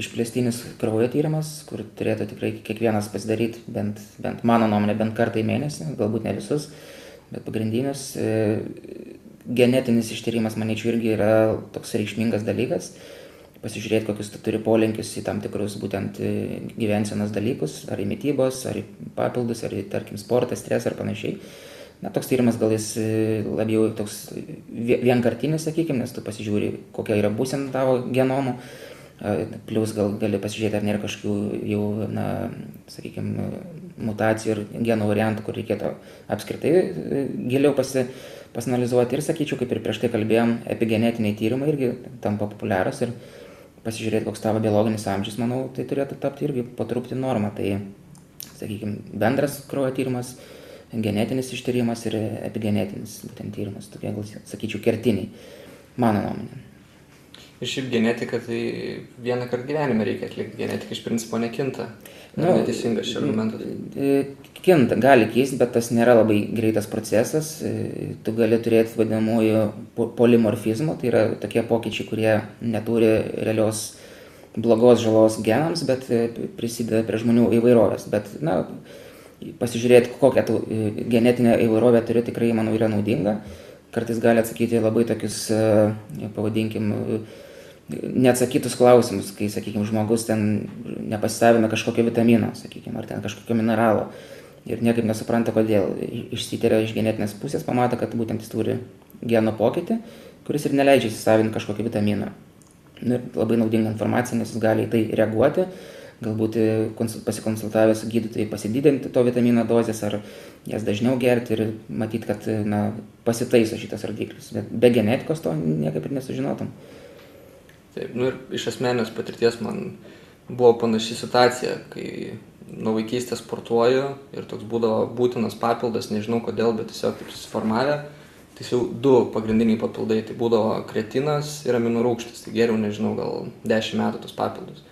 išplėstinis 0.00 0.62
kraujo 0.80 1.10
tyrimas, 1.12 1.58
kur 1.68 1.82
turėtų 1.98 2.30
tikrai 2.30 2.54
kiekvienas 2.64 3.10
pasidaryti, 3.12 3.60
bent, 3.68 4.00
bent 4.16 4.46
mano 4.48 4.68
nuomonė, 4.70 4.94
bent 4.96 5.12
kartą 5.18 5.42
į 5.42 5.44
mėnesį, 5.50 5.90
galbūt 6.00 6.24
ne 6.24 6.32
visus, 6.38 6.70
bet 7.30 7.46
pagrindinis. 7.46 8.10
E, 8.16 8.60
genetinis 9.46 10.12
ištyrimas, 10.14 10.58
manyčiau, 10.60 10.92
irgi 10.94 11.14
yra 11.16 11.32
toks 11.74 11.96
reikšmingas 11.98 12.44
dalykas. 12.46 12.92
Pasižiūrėti, 13.60 14.06
kokius 14.08 14.30
tu 14.32 14.38
turi 14.40 14.60
polinkius 14.64 15.10
į 15.20 15.24
tam 15.26 15.42
tikrus 15.44 15.74
būtent 15.80 16.20
e, 16.24 16.30
gyvensenos 16.76 17.32
dalykus, 17.34 17.82
ar 17.92 18.00
į 18.00 18.06
mytybos, 18.12 18.62
ar 18.70 18.80
į 18.80 18.86
papildus, 19.16 19.64
ar 19.68 19.74
į, 19.76 19.84
tarkim, 19.92 20.20
sportą, 20.20 20.56
stresą 20.56 20.92
ar 20.92 20.96
panašiai 21.00 21.36
Na, 22.00 22.08
toks 22.08 22.30
tyrimas 22.30 22.56
gal 22.56 22.72
jis 22.72 22.94
e, 22.96 23.08
labiau 23.44 23.90
toks 23.92 24.30
vienkartinis, 24.72 25.66
sakykime, 25.66 26.00
nes 26.00 26.14
tu 26.16 26.22
pasižiūri, 26.24 26.70
kokia 26.96 27.18
yra 27.20 27.28
būsena 27.28 27.68
tavo 27.74 27.98
genomo, 28.08 28.56
plus 29.68 29.92
gal 29.92 30.14
gali 30.20 30.38
pasižiūrėti, 30.40 30.78
ar 30.78 30.84
nėra 30.86 31.00
kažkokių 31.02 31.62
jau, 31.68 31.82
na, 32.08 32.26
sakykime, 32.88 33.48
mutacijų 34.00 34.54
ir 34.54 34.60
genų 34.88 35.08
variantų, 35.10 35.44
kur 35.44 35.58
reikėtų 35.58 35.90
apskritai 36.32 36.72
e, 36.72 37.24
giliau 37.52 37.74
pasi, 37.76 38.06
pasanalizuoti. 38.54 39.18
Ir 39.18 39.24
sakyčiau, 39.26 39.58
kaip 39.60 39.74
ir 39.74 39.82
prieš 39.84 40.00
tai 40.00 40.10
kalbėjom, 40.14 40.54
epigenetiniai 40.72 41.36
tyrimai 41.36 41.68
irgi 41.74 41.90
tampa 42.24 42.48
populiarus 42.48 43.02
ir 43.04 43.12
pasižiūrėti, 43.84 44.24
koks 44.28 44.44
tavo 44.44 44.62
biologinis 44.64 45.04
amžius, 45.12 45.36
manau, 45.40 45.66
tai 45.76 45.84
turėtų 45.88 46.16
tapti 46.20 46.48
irgi 46.48 46.64
po 46.64 46.88
truputį 46.88 47.20
normą. 47.20 47.52
Tai, 47.56 47.76
sakykime, 48.56 49.04
bendras 49.20 49.60
kraujo 49.68 49.92
tyrimas 50.00 50.32
genetinis 50.90 51.52
ištyrimas 51.54 52.02
ir 52.08 52.16
epigenetinis 52.48 53.20
būtent 53.28 53.54
tyrimas, 53.54 53.92
tokie 53.92 54.16
gal 54.16 54.26
sakyčiau 54.48 54.80
kertiniai, 54.88 55.28
mano 56.00 56.24
nuomonė. 56.24 56.69
Ir 57.60 57.68
šiaip 57.68 57.90
genetika 57.92 58.38
tai 58.40 58.60
vieną 59.20 59.50
kartą 59.50 59.66
gyvenime 59.68 60.04
reikia 60.08 60.30
atlikti, 60.30 60.56
genetika 60.62 60.96
iš 60.96 61.02
principo 61.04 61.36
nekinta. 61.40 61.90
Nu, 62.38 62.46
neteisingas 62.56 63.08
šis 63.08 63.18
argumentas. 63.20 63.64
Kinta, 64.60 64.96
gali 65.00 65.26
keisti, 65.32 65.58
bet 65.60 65.74
tas 65.74 65.90
nėra 65.92 66.14
labai 66.18 66.38
greitas 66.56 66.88
procesas. 66.88 67.50
Tu 67.60 68.34
gali 68.36 68.58
turėti 68.64 68.96
vadinamųjų 68.96 69.64
polimorfizmų, 70.16 70.96
tai 71.00 71.10
yra 71.10 71.24
tokie 71.42 71.64
pokyčiai, 71.68 72.06
kurie 72.08 72.34
neturi 72.60 73.10
realios 73.40 73.90
blogos 74.56 75.00
žalos 75.04 75.38
genams, 75.44 75.84
bet 75.86 76.08
e, 76.10 76.26
prisideda 76.58 77.04
prie 77.06 77.20
žmonių 77.22 77.50
įvairovės. 77.58 78.06
Bet, 78.10 78.32
na, 78.44 78.62
pasižiūrėti, 79.60 80.14
kokią 80.20 80.46
tu 80.48 80.56
genetinę 81.12 81.54
įvairovę 81.66 82.02
turi, 82.08 82.24
tikrai, 82.26 82.50
manau, 82.56 82.74
yra 82.76 82.90
naudinga. 82.90 83.40
Kartais 83.94 84.18
gali 84.22 84.42
atsakyti 84.42 84.82
labai 84.82 85.04
tokius, 85.06 85.44
e, 85.54 86.28
pavadinkim, 86.34 86.90
neatsakytus 87.90 88.76
klausimus, 88.78 89.30
kai, 89.36 89.48
sakykime, 89.52 89.86
žmogus 89.88 90.26
ten 90.28 90.68
nepasisavina 90.84 91.70
kažkokio 91.72 92.04
vitamino, 92.06 92.52
sakykime, 92.58 92.98
ar 93.00 93.08
ten 93.08 93.24
kažkokio 93.24 93.56
mineralo 93.58 94.08
ir 94.68 94.82
niekaip 94.84 95.06
nesupranta, 95.08 95.54
kodėl. 95.56 95.94
Išsiteria 96.36 96.82
iš 96.84 96.94
genetinės 96.96 97.34
pusės, 97.40 97.64
pamato, 97.66 97.98
kad 98.00 98.12
būtent 98.16 98.44
jis 98.44 98.52
turi 98.52 98.76
geno 99.20 99.54
pokytį, 99.56 100.00
kuris 100.46 100.66
ir 100.66 100.76
neleidžia 100.76 101.10
įsisavinti 101.10 101.54
kažkokį 101.56 101.88
vitaminą. 101.88 102.30
Nu, 103.00 103.16
ir 103.16 103.24
labai 103.38 103.56
naudinga 103.60 103.94
informacija, 103.94 104.38
nes 104.38 104.52
jis 104.52 104.60
gali 104.60 104.84
į 104.84 104.90
tai 104.92 105.02
reaguoti, 105.16 105.64
galbūt 106.20 106.56
e, 106.60 106.64
pasikonsultavęs 107.24 108.02
su 108.02 108.08
gydytojai 108.12 108.48
pasididinti 108.50 109.08
to 109.12 109.22
vitamino 109.24 109.64
dozės 109.68 110.02
ar 110.04 110.18
jas 110.68 110.84
dažniau 110.84 111.16
gerti 111.20 111.56
ir 111.56 111.62
matyti, 111.88 112.28
kad 112.28 112.44
na, 112.68 112.90
pasitaiso 113.24 113.78
šitas 113.80 114.04
rodiklis. 114.08 114.50
Bet 114.52 114.68
be 114.68 114.92
genetikos 114.92 115.40
to 115.44 115.54
niekaip 115.56 116.10
ir 116.10 116.18
nesužinotum. 116.18 116.68
Taip, 117.94 118.14
nu 118.14 118.28
ir 118.30 118.38
iš 118.54 118.68
asmenės 118.70 119.10
patirties 119.14 119.58
man 119.64 119.96
buvo 120.46 120.76
panaši 120.78 121.16
situacija, 121.18 121.74
kai 121.90 122.38
nuo 122.70 122.94
vaikystės 122.94 123.42
sportuoju 123.42 124.04
ir 124.36 124.46
toks 124.50 124.66
būdavo 124.70 125.08
būtinas 125.18 125.56
papildas, 125.58 126.10
nežinau 126.14 126.38
kodėl, 126.44 126.74
bet 126.78 126.92
tiesiog 126.92 127.18
taip 127.18 127.32
susiformavę. 127.34 128.00
Tiesiog 128.60 128.92
du 129.02 129.14
pagrindiniai 129.34 129.78
papildai, 129.80 130.20
tai 130.26 130.36
būdavo 130.38 130.74
kretinas 130.90 131.62
ir 131.66 131.78
aminų 131.78 132.04
rūgštis, 132.04 132.44
tai 132.44 132.54
geriau, 132.54 132.76
nežinau, 132.78 133.14
gal 133.16 133.46
10 133.64 134.00
metų 134.02 134.22
tos 134.26 134.36
papildus. 134.36 134.84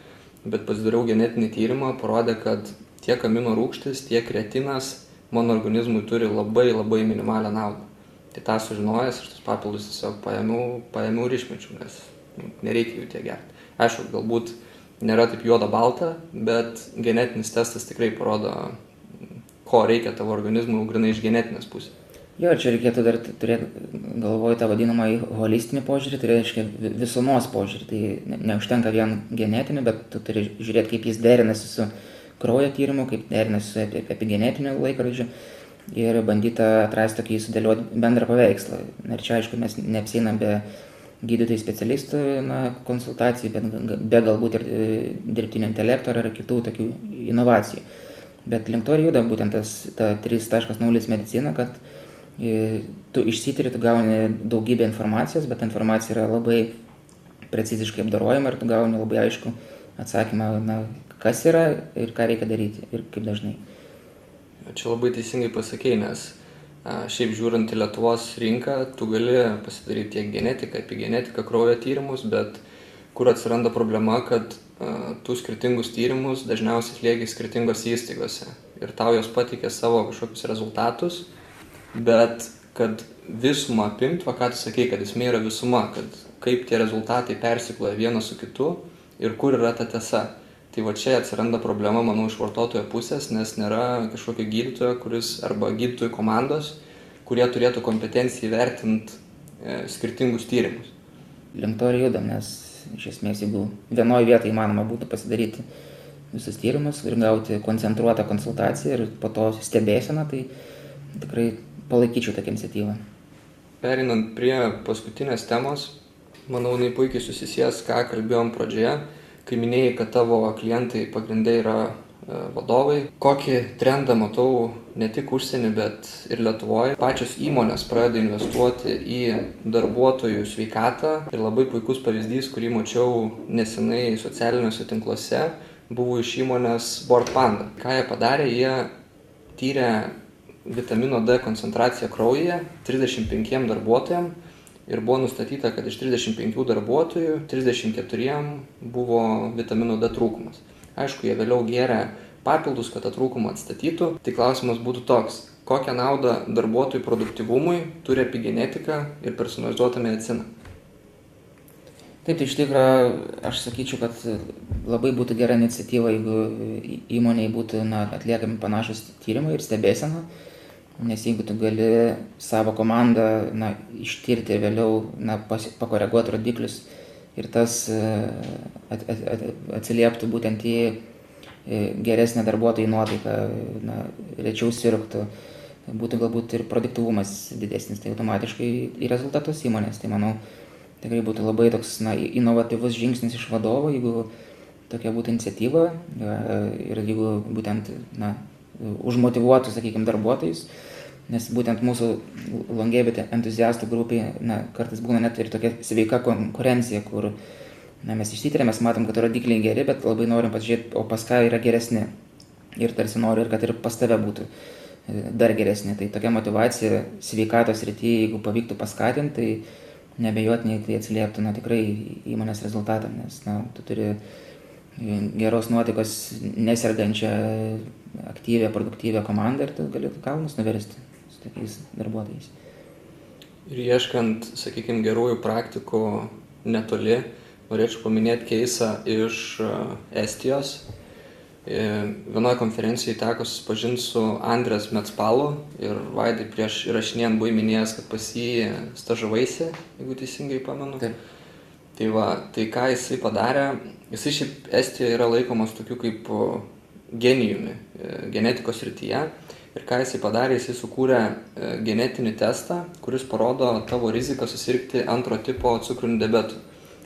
Bet 0.48 0.64
pasidariau 0.66 1.04
genetinį 1.06 1.50
tyrimą, 1.52 1.92
parodė, 2.00 2.38
kad 2.40 2.70
tiek 3.04 3.24
aminų 3.28 3.54
rūgštis, 3.58 4.06
tiek 4.08 4.24
kretinas 4.26 4.94
mano 5.30 5.52
organizmui 5.58 6.06
turi 6.08 6.30
labai 6.30 6.70
labai 6.72 7.02
minimalią 7.04 7.52
naudą. 7.52 7.84
Tai 8.32 8.46
tą 8.46 8.60
sužinojęs, 8.64 9.20
aš 9.20 9.34
tos 9.34 9.44
papildus 9.44 9.90
tiesiog 9.90 10.22
paėmiau, 10.24 10.78
paėmiau 10.94 11.28
ir 11.28 11.36
išmečiau, 11.36 11.76
nes 11.82 12.00
nereikia 12.66 13.02
jų 13.02 13.06
tiek 13.12 13.24
gerti. 13.26 13.62
Aišku, 13.78 14.08
galbūt 14.12 14.52
nėra 15.04 15.28
taip 15.30 15.44
juoda 15.46 15.68
balta, 15.70 16.16
bet 16.32 16.82
genetinis 16.96 17.52
testas 17.54 17.86
tikrai 17.88 18.10
parodo, 18.18 18.52
ko 19.68 19.84
reikia 19.86 20.14
tavo 20.16 20.34
organizmui 20.34 20.86
grinai 20.88 21.12
iš 21.14 21.22
genetinės 21.22 21.68
pusės. 21.70 21.94
Jo, 22.38 22.52
čia 22.54 22.70
reikėtų 22.70 23.02
dar 23.02 23.16
turėti 23.18 23.66
galvoj 24.22 24.54
tą 24.60 24.68
vadinamą 24.70 25.08
holistinį 25.40 25.80
požiūrį, 25.88 26.20
tai 26.22 26.28
reiškia 26.30 26.62
visumos 27.00 27.48
požiūrį. 27.50 27.86
Tai 27.90 28.36
neužtenka 28.52 28.92
vien 28.94 29.16
genetinių, 29.34 29.82
bet 29.88 30.04
tu 30.12 30.20
turi 30.22 30.44
žiūrėti, 30.60 30.92
kaip 30.92 31.08
jis 31.10 31.18
derinasi 31.24 31.66
su 31.66 31.88
kraujo 32.38 32.70
tyrimu, 32.76 33.08
kaip 33.10 33.26
derinasi 33.32 33.72
su 33.72 34.04
epigenetiniu 34.14 34.76
laikrodžiu 34.78 35.26
ir 35.98 36.20
bandyti 36.22 36.62
atrasti 36.62 37.24
tokį 37.24 37.40
sudėlioti 37.42 37.98
bendrą 38.04 38.28
paveikslą. 38.30 38.84
Ir 39.08 39.24
čia, 39.24 39.40
aišku, 39.40 39.58
mes 39.58 39.74
neapseinam 39.80 40.38
be 40.38 40.60
gydytojų 41.22 41.58
specialistų 41.58 42.18
na, 42.46 42.58
konsultacijų, 42.86 43.50
bet 43.54 43.96
be 44.10 44.20
galbūt 44.22 44.58
ir 44.58 44.64
e, 44.64 44.82
dirbtinio 45.26 45.66
intelekto 45.70 46.12
ar 46.14 46.30
kitų 46.34 46.60
tokių 46.68 46.86
inovacijų. 47.32 47.82
Bet 48.48 48.70
link 48.70 48.86
to 48.86 48.94
ir 48.94 49.08
juda 49.08 49.24
būtent 49.26 49.56
tas 49.56 49.72
ta 49.98 50.12
3.0 50.24 50.78
medicina, 51.10 51.52
kad 51.56 51.74
e, 52.38 52.84
tu 53.12 53.24
išsitiri, 53.26 53.72
tu 53.74 53.82
gauni 53.82 54.28
daugybę 54.44 54.86
informacijos, 54.86 55.48
bet 55.50 55.66
informacija 55.66 56.14
yra 56.14 56.28
labai 56.30 56.60
preciziškai 57.50 58.06
apdarojama 58.06 58.52
ir 58.52 58.60
tu 58.60 58.70
gauni 58.70 59.00
labai 59.00 59.24
aišku 59.26 59.52
atsakymą, 59.98 60.52
na, 60.62 60.82
kas 61.18 61.42
yra 61.50 61.66
ir 61.98 62.14
ką 62.14 62.30
reikia 62.30 62.46
daryti 62.46 62.86
ir 62.92 63.02
kaip 63.10 63.26
dažnai. 63.26 63.56
Čia 64.76 64.92
labai 64.92 65.10
teisingai 65.16 65.50
pasakėjai, 65.50 65.98
nes 66.04 66.28
Šiaip 66.86 67.34
žiūrint 67.36 67.72
į 67.74 67.80
Lietuvos 67.80 68.30
rinką, 68.40 68.78
tu 68.96 69.08
gali 69.10 69.34
pasidaryti 69.64 70.14
tiek 70.14 70.30
genetiką, 70.32 70.78
epigenetiką, 70.78 71.42
kraujo 71.44 71.74
tyrimus, 71.82 72.22
bet 72.24 72.60
kur 73.18 73.28
atsiranda 73.32 73.72
problema, 73.74 74.20
kad 74.24 74.54
tu 75.26 75.34
skirtingus 75.36 75.90
tyrimus 75.92 76.44
dažniausiai 76.46 76.94
atlieki 76.96 77.26
skirtingose 77.28 77.90
įstaigose 77.96 78.46
ir 78.78 78.92
tau 78.96 79.16
jos 79.16 79.28
patikė 79.34 79.70
savo 79.74 80.04
kažkokius 80.08 80.46
rezultatus, 80.50 81.22
bet 81.94 82.46
kad 82.78 83.02
visumą 83.28 83.88
apimt, 83.90 84.22
va 84.26 84.36
ką 84.38 84.52
tu 84.52 84.60
sakei, 84.60 84.86
kad 84.90 85.02
esmė 85.02 85.32
yra 85.32 85.40
visuma, 85.42 85.88
kad 85.94 86.06
kaip 86.44 86.66
tie 86.68 86.78
rezultatai 86.78 87.36
persikloja 87.42 87.98
vienas 87.98 88.30
su 88.30 88.38
kitu 88.38 88.76
ir 89.18 89.34
kur 89.40 89.58
yra 89.58 89.74
ta 89.76 89.88
tiesa. 89.88 90.28
Tai 90.78 90.84
va 90.86 90.92
čia 90.94 91.16
atsiranda 91.18 91.58
problema, 91.58 92.04
manau, 92.06 92.28
iš 92.30 92.36
vartotojo 92.38 92.84
pusės, 92.86 93.32
nes 93.34 93.56
nėra 93.58 94.04
kažkokio 94.12 94.44
gydytojo, 94.46 94.92
kuris 95.02 95.30
arba 95.42 95.72
gydytojų 95.74 96.12
komandos, 96.14 96.68
kurie 97.26 97.42
turėtų 97.50 97.82
kompetenciją 97.82 98.46
įvertinti 98.46 99.16
e, 99.16 99.80
skirtingus 99.90 100.46
tyrimus. 100.46 100.92
Link 101.58 101.80
to 101.82 101.90
ir 101.90 101.98
judam, 102.04 102.30
nes 102.30 102.52
iš 102.94 103.08
esmės, 103.10 103.42
jeigu 103.42 103.64
vienoje 103.90 104.30
vietoje 104.30 104.54
įmanoma 104.54 104.86
būtų 104.86 105.10
pasidaryti 105.10 105.66
visus 106.30 106.62
tyrimus 106.62 107.02
ir 107.10 107.18
gauti 107.18 107.58
koncentruotą 107.66 108.30
konsultaciją 108.30 109.00
ir 109.00 109.06
po 109.18 109.34
to 109.34 109.50
stebėseną, 109.58 110.28
tai 110.30 110.46
tikrai 111.18 111.50
palaikyčiau 111.90 112.38
tokią 112.38 112.54
iniciatyvą. 112.54 112.98
Perinant 113.82 114.30
prie 114.38 114.54
paskutinės 114.86 115.50
temos, 115.50 115.90
manau, 116.46 116.78
jinai 116.78 116.94
puikiai 116.94 117.26
susisės, 117.26 117.82
ką 117.82 118.04
kalbėjom 118.14 118.54
pradžioje 118.54 119.00
kai 119.48 119.58
minėjai, 119.60 119.94
kad 119.98 120.12
tavo 120.12 120.42
klientai 120.58 121.06
pagrindai 121.12 121.54
yra 121.62 121.76
e, 121.88 122.40
vadovai. 122.54 122.98
Kokį 123.22 123.56
trendą 123.80 124.16
matau 124.18 124.68
ne 124.98 125.08
tik 125.14 125.32
užsienį, 125.32 125.70
bet 125.76 126.10
ir 126.32 126.42
Lietuvoje. 126.44 126.98
Pačios 127.00 127.36
įmonės 127.40 127.86
pradeda 127.88 128.20
investuoti 128.20 128.94
į 128.98 129.22
darbuotojų 129.64 130.44
sveikatą 130.48 131.14
ir 131.32 131.42
labai 131.42 131.66
puikus 131.72 132.02
pavyzdys, 132.04 132.50
kurį 132.52 132.74
mačiau 132.76 133.26
nesenai 133.48 134.18
socialiniuose 134.20 134.88
tinkluose, 134.90 135.48
buvo 135.88 136.18
iš 136.20 136.36
įmonės 136.44 136.92
Board 137.08 137.32
Panda. 137.32 137.70
Ką 137.80 137.96
jie 137.96 138.08
padarė, 138.10 138.48
jie 138.52 138.74
tyrė 139.58 139.92
vitamino 140.68 141.22
D 141.24 141.38
koncentraciją 141.40 142.10
kraujyje 142.12 142.60
35 142.84 143.64
darbuotojams 143.70 144.47
ir 144.88 145.00
buvo 145.04 145.18
nustatyta, 145.24 145.70
kad 145.76 145.86
iš 145.86 146.00
35 146.00 146.64
darbuotojų 146.72 147.42
34 147.50 148.40
buvo 148.80 149.22
vitamino 149.56 149.98
D 150.00 150.10
trūkumas. 150.14 150.62
Aišku, 150.98 151.28
jie 151.28 151.36
vėliau 151.38 151.62
gėrė 151.68 152.00
papildus, 152.46 152.90
kad 152.92 153.04
tą 153.04 153.12
trūkumą 153.14 153.52
atstatytų. 153.54 154.16
Tai 154.24 154.34
klausimas 154.34 154.80
būtų 154.82 155.04
toks, 155.08 155.42
kokią 155.68 155.94
naudą 155.98 156.40
darbuotojų 156.48 157.04
produktivumui 157.04 157.82
turi 158.06 158.24
epigenetika 158.24 159.04
ir 159.22 159.36
personalizuota 159.38 160.02
medicina? 160.02 160.46
Taip, 162.24 162.36
tai 162.40 162.44
iš 162.44 162.58
tikrųjų 162.58 163.12
aš 163.48 163.62
sakyčiau, 163.64 164.00
kad 164.02 164.16
labai 164.88 165.14
būtų 165.16 165.36
gera 165.38 165.54
iniciatyva, 165.56 166.10
jeigu 166.12 166.40
įmoniai 167.20 167.48
būtų 167.52 167.84
na, 167.88 168.02
atliekami 168.16 168.58
panašus 168.60 169.00
tyrimai 169.24 169.54
ir 169.56 169.64
stebėsena 169.64 170.26
nes 171.02 171.26
jeigu 171.26 171.44
tu 171.46 171.54
gali 171.58 172.14
savo 172.42 172.72
komandą 172.74 173.52
na, 173.54 173.74
ištirti 173.94 174.56
ir 174.56 174.64
vėliau 174.64 175.04
na, 175.18 175.38
pas, 175.38 175.68
pakoreguoti 175.78 176.34
rodiklius 176.34 176.80
ir 177.38 177.46
tas 177.54 177.84
e, 177.92 178.00
at, 178.90 179.04
at, 179.06 179.22
at, 179.34 179.44
atsilieptų 179.78 180.30
būtent 180.32 180.66
į 180.66 180.78
geresnę 182.04 182.44
darbuotojų 182.46 182.88
nuotaiką, 182.88 183.34
na, 183.84 183.98
rečiau 184.40 184.72
sirgtų, 184.72 185.26
būtų 185.88 186.20
galbūt 186.22 186.54
ir 186.56 186.64
produktivumas 186.68 187.52
didesnis, 187.60 188.00
tai 188.00 188.14
automatiškai 188.14 188.68
į 188.96 189.10
rezultatus 189.12 189.60
įmonės. 189.68 190.00
Tai 190.00 190.12
manau, 190.14 190.34
tikrai 191.02 191.20
būtų 191.24 191.44
labai 191.44 191.68
toks 191.74 191.98
na, 192.04 192.14
inovatyvus 192.16 192.96
žingsnis 192.96 193.36
iš 193.36 193.48
vadovo, 193.52 193.92
jeigu 193.92 194.28
tokia 194.88 195.12
būtų 195.12 195.34
iniciatyva 195.34 195.84
e, 195.92 196.36
ir 196.88 197.02
jeigu 197.04 197.34
būtent 197.52 197.92
na, 198.16 198.34
užmotivuotų, 198.78 199.72
sakykime, 199.74 200.06
darbuotojus, 200.08 200.66
nes 201.32 201.48
būtent 201.52 201.82
mūsų 201.84 202.08
longevity 202.78 203.26
entuziastų 203.34 203.88
grupė, 203.90 204.22
na, 204.40 204.62
kartais 204.76 205.02
būna 205.04 205.20
net 205.24 205.38
ir 205.40 205.50
tokia 205.52 205.74
sveika 205.84 206.22
konkurencija, 206.24 207.02
kur 207.06 207.32
na, 208.04 208.14
mes 208.14 208.32
išsitirėm, 208.32 208.70
mes 208.70 208.80
matom, 208.84 209.06
kad 209.08 209.20
rodikliai 209.24 209.62
geri, 209.64 209.84
bet 209.88 210.06
labai 210.06 210.28
norim 210.30 210.54
pasižiūrėti, 210.54 210.94
o 210.96 211.04
pas 211.08 211.26
ką 211.28 211.42
yra 211.48 211.60
geresni. 211.62 212.06
Ir 212.78 212.94
tarsi 212.94 213.18
noriu 213.18 213.42
ir 213.44 213.50
kad 213.50 213.64
ir 213.64 213.74
pas 213.82 213.96
tave 213.98 214.14
būtų 214.22 214.44
e, 214.46 215.22
dar 215.34 215.50
geresnė. 215.58 215.96
Tai 215.98 216.06
tokia 216.14 216.30
motivacija 216.30 217.02
sveikatos 217.24 217.82
rytyje, 217.88 218.20
jeigu 218.22 218.38
pavyktų 218.44 218.76
paskatinti, 218.78 219.34
tai 219.34 220.22
nebejotinai 220.22 220.78
tai 220.86 220.98
atsilieptų 220.98 221.42
na, 221.42 221.54
tikrai 221.56 221.80
įmonės 222.28 222.62
rezultatą, 222.66 223.10
nes 223.10 223.40
na, 223.46 223.60
tu 223.74 223.84
turi 223.86 224.12
geros 224.98 225.70
nuotaikos 225.70 226.14
nesergančią, 226.42 227.30
aktyvę, 228.26 228.70
produktyvę 228.74 229.22
komandą 229.22 229.68
ir 229.68 229.74
tu 229.76 229.88
gali 229.92 230.10
kalnus 230.24 230.56
nuversti 230.58 230.96
su 231.30 231.42
tokiais 231.44 231.78
darbuotojais. 231.94 232.48
Ir 233.68 233.82
ieškant, 233.84 234.46
sakykime, 234.56 235.04
gerųjų 235.04 235.42
praktikų 235.44 236.02
netoli, 236.64 237.20
norėčiau 237.68 238.06
paminėti 238.06 238.48
keisą 238.48 238.94
iš 239.04 239.58
e, 239.60 239.72
Estijos. 240.24 240.78
E, 241.68 241.82
vienoje 242.32 242.56
konferencijoje 242.62 243.18
teko 243.20 243.44
susipažinti 243.44 244.00
su 244.00 244.22
Andrės 244.40 244.88
Metspalu 244.96 245.50
ir 245.84 246.00
Vaidai 246.16 246.46
prieš 246.48 246.86
įrašinėjant 246.88 247.36
buvai 247.36 247.52
minėjęs, 247.58 247.98
kad 247.98 248.08
pas 248.08 248.30
jį 248.40 248.70
stažavaisi, 248.96 249.68
jeigu 250.00 250.16
teisingai 250.16 250.62
pamenu. 250.64 250.96
Taip. 251.02 251.36
Tai 251.98 252.08
va, 252.14 252.28
tai 252.54 252.68
ką 252.70 252.88
jisai 252.92 253.18
padarė, 253.22 253.68
jisai 254.12 254.34
šiaip 254.36 254.72
Estijoje 254.80 255.16
yra 255.16 255.26
laikomas 255.32 255.74
tokiu 255.74 255.98
kaip 255.98 256.28
genijumi 257.10 257.74
e, 257.74 258.12
genetikos 258.34 258.84
rytyje 258.86 259.24
Ir 259.78 259.84
ką 259.86 260.00
jisai 260.02 260.18
padarė, 260.18 260.56
jisai 260.56 260.74
sukūrė 260.74 261.18
e, 261.22 261.68
genetinį 261.86 262.32
testą, 262.40 262.80
kuris 263.04 263.22
parodo 263.28 263.68
tavo 263.86 264.08
riziką 264.10 264.48
susirgti 264.50 265.04
antro 265.06 265.36
tipo 265.44 265.76
cukriniu 265.84 266.18
diabetu. 266.18 266.56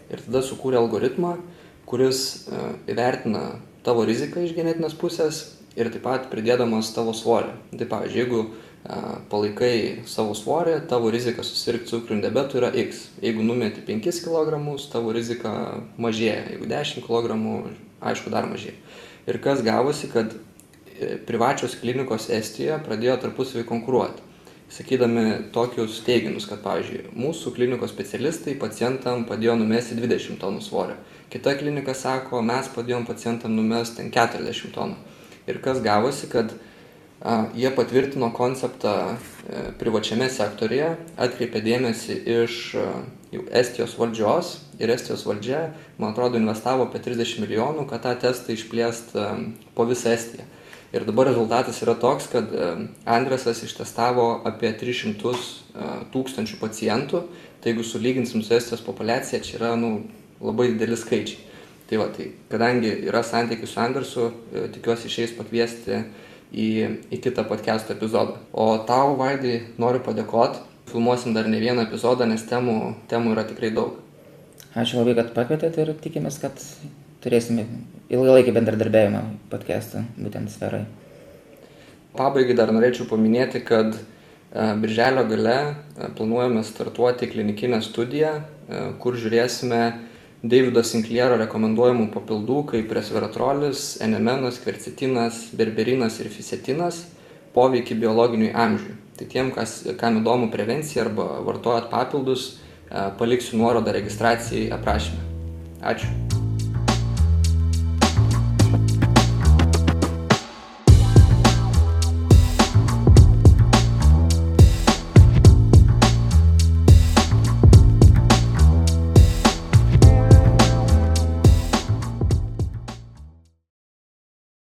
Ir 0.09 0.23
tada 0.25 0.41
sukūrė 0.47 0.79
algoritmą, 0.81 1.35
kuris 1.91 2.23
e, 2.47 2.63
įvertina 2.95 3.43
tavo 3.85 4.07
riziką 4.09 4.47
iš 4.47 4.55
genetinės 4.57 4.97
pusės 4.97 5.43
ir 5.77 5.91
taip 5.93 6.07
pat 6.07 6.31
pridėdamas 6.33 6.95
tavo 6.97 7.13
svorį. 7.17 7.53
Tai 7.77 7.91
pavyzdžiui, 7.91 8.23
jeigu 8.23 8.43
palaikai 9.31 10.03
savo 10.11 10.35
svorį, 10.35 10.75
tavo 10.91 11.11
rizika 11.15 11.45
susirgti 11.47 11.91
cukriniu 11.93 12.25
diabetu 12.25 12.59
yra 12.59 12.73
X. 12.75 13.07
Jeigu 13.23 13.45
numeti 13.47 13.85
5 13.87 14.25
kg, 14.25 14.59
tavo 14.91 15.13
rizika 15.15 15.53
mažėja. 16.03 16.43
Jeigu 16.51 16.67
10 16.71 17.07
kg, 17.07 17.39
aišku, 18.03 18.33
dar 18.35 18.49
mažėja. 18.51 18.75
Ir 19.31 19.39
kas 19.39 19.63
gavosi, 19.63 20.11
kad 20.11 20.35
e, 20.35 21.15
privačios 21.27 21.77
klinikos 21.79 22.27
Estijoje 22.35 22.81
pradėjo 22.83 23.21
tarpusavį 23.23 23.65
konkuruoti. 23.69 24.31
Sakydami 24.73 25.53
tokius 25.53 26.01
teiginius, 26.03 26.49
kad, 26.49 26.63
pavyzdžiui, 26.65 27.13
mūsų 27.15 27.53
klinikos 27.55 27.93
specialistai 27.93 28.57
pacientam 28.59 29.27
padėjo 29.29 29.59
numesti 29.61 29.95
20 29.99 30.41
tonų 30.41 30.63
svorio. 30.65 30.97
Kita 31.31 31.55
klinika 31.61 31.95
sako, 31.95 32.41
mes 32.43 32.71
padėjom 32.73 33.05
pacientam 33.07 33.55
numesti 33.55 34.09
40 34.11 34.73
tonų. 34.75 34.97
Ir 35.47 35.61
kas 35.63 35.83
gavosi, 35.85 36.27
kad 36.33 36.55
Jie 37.55 37.71
patvirtino 37.71 38.33
konceptą 38.35 38.93
e, 39.15 39.17
privačiame 39.79 40.27
sektorėje, 40.27 40.89
atkreipė 41.23 41.61
dėmesį 41.63 42.17
iš 42.43 42.57
Estijos 43.55 43.95
valdžios 43.97 44.57
ir 44.83 44.91
Estijos 44.91 45.23
valdžia, 45.29 45.69
man 46.03 46.17
atrodo, 46.17 46.41
investavo 46.41 46.89
apie 46.89 46.99
30 47.05 47.45
milijonų, 47.45 47.87
kad 47.91 48.03
tą 48.05 48.17
testą 48.27 48.57
išplėst 48.57 49.15
po 49.77 49.87
visą 49.89 50.17
Estiją. 50.17 50.49
Ir 50.93 51.07
dabar 51.09 51.31
rezultatas 51.31 51.79
yra 51.87 51.95
toks, 51.97 52.27
kad 52.29 52.51
Andresas 53.09 53.63
ištestavo 53.65 54.43
apie 54.49 54.75
300 54.77 55.33
tūkstančių 56.13 56.59
pacientų, 56.61 57.23
tai 57.63 57.73
jeigu 57.73 57.87
sulyginsim 57.87 58.43
su 58.43 58.53
Estijos 58.59 58.83
populiacija, 58.85 59.41
čia 59.47 59.57
yra 59.61 59.73
nu, 59.79 59.95
labai 60.43 60.73
dideli 60.75 60.99
skaičiai. 60.99 61.49
Tai 61.89 62.01
va, 62.01 62.09
tai 62.09 62.31
kadangi 62.49 62.91
yra 63.07 63.21
santykių 63.25 63.69
su 63.69 63.81
Andersu, 63.81 64.29
e, 64.53 64.67
tikiuosi 64.73 65.11
išeis 65.11 65.35
pakviesti 65.37 65.99
į, 66.53 66.69
į 67.13 67.21
kitą 67.25 67.45
podcast 67.49 67.91
epizodą. 67.93 68.39
O 68.53 68.77
tau, 68.89 69.17
Vaidai, 69.19 69.63
noriu 69.81 70.03
padėkoti. 70.05 70.69
Filmuosim 70.93 71.33
dar 71.33 71.49
ne 71.49 71.61
vieną 71.63 71.87
epizodą, 71.87 72.27
nes 72.29 72.43
temų, 72.45 72.95
temų 73.09 73.33
yra 73.37 73.47
tikrai 73.49 73.71
daug. 73.73 73.97
Ačiū 74.77 75.01
labai, 75.01 75.15
kad 75.17 75.33
pakvietėte 75.37 75.85
ir 75.85 75.95
tikimės, 76.01 76.39
kad 76.43 76.59
turėsime 77.25 77.65
ilgalaikį 78.13 78.55
bendradarbiavimą 78.57 79.23
podcast'ą 79.53 80.05
būtent 80.19 80.53
sferai. 80.53 80.85
Pabaigai 82.17 82.57
dar 82.59 82.73
norėčiau 82.75 83.07
paminėti, 83.09 83.63
kad 83.65 83.95
e, 83.97 84.01
Birželio 84.83 85.25
gale 85.31 85.57
e, 85.57 86.11
planuojame 86.17 86.65
startuoti 86.69 87.31
klinikinę 87.31 87.81
studiją, 87.85 88.35
e, 88.43 88.83
kur 89.01 89.17
žiūrėsime 89.17 89.81
Davido 90.43 90.83
Sinkliero 90.83 91.37
rekomenduojamų 91.39 92.09
papildų 92.11 92.57
kaip 92.73 92.91
resveratrolis, 92.97 94.01
enemenas, 94.03 94.59
kvercitinas, 94.65 95.45
berberinas 95.55 96.19
ir 96.19 96.33
fisetinas 96.35 97.05
poveikį 97.55 98.01
biologiniui 98.03 98.51
amžiui. 98.51 98.99
Tai 99.19 99.31
tiem, 99.31 99.55
kas, 99.55 99.79
kam 100.01 100.19
įdomu 100.23 100.51
prevencija 100.51 101.07
arba 101.07 101.29
vartojat 101.47 101.91
papildus, 101.95 102.57
paliksiu 103.23 103.63
nuorodą 103.63 103.95
registracijai 103.95 104.71
aprašymę. 104.75 105.29
Ačiū. 105.93 106.42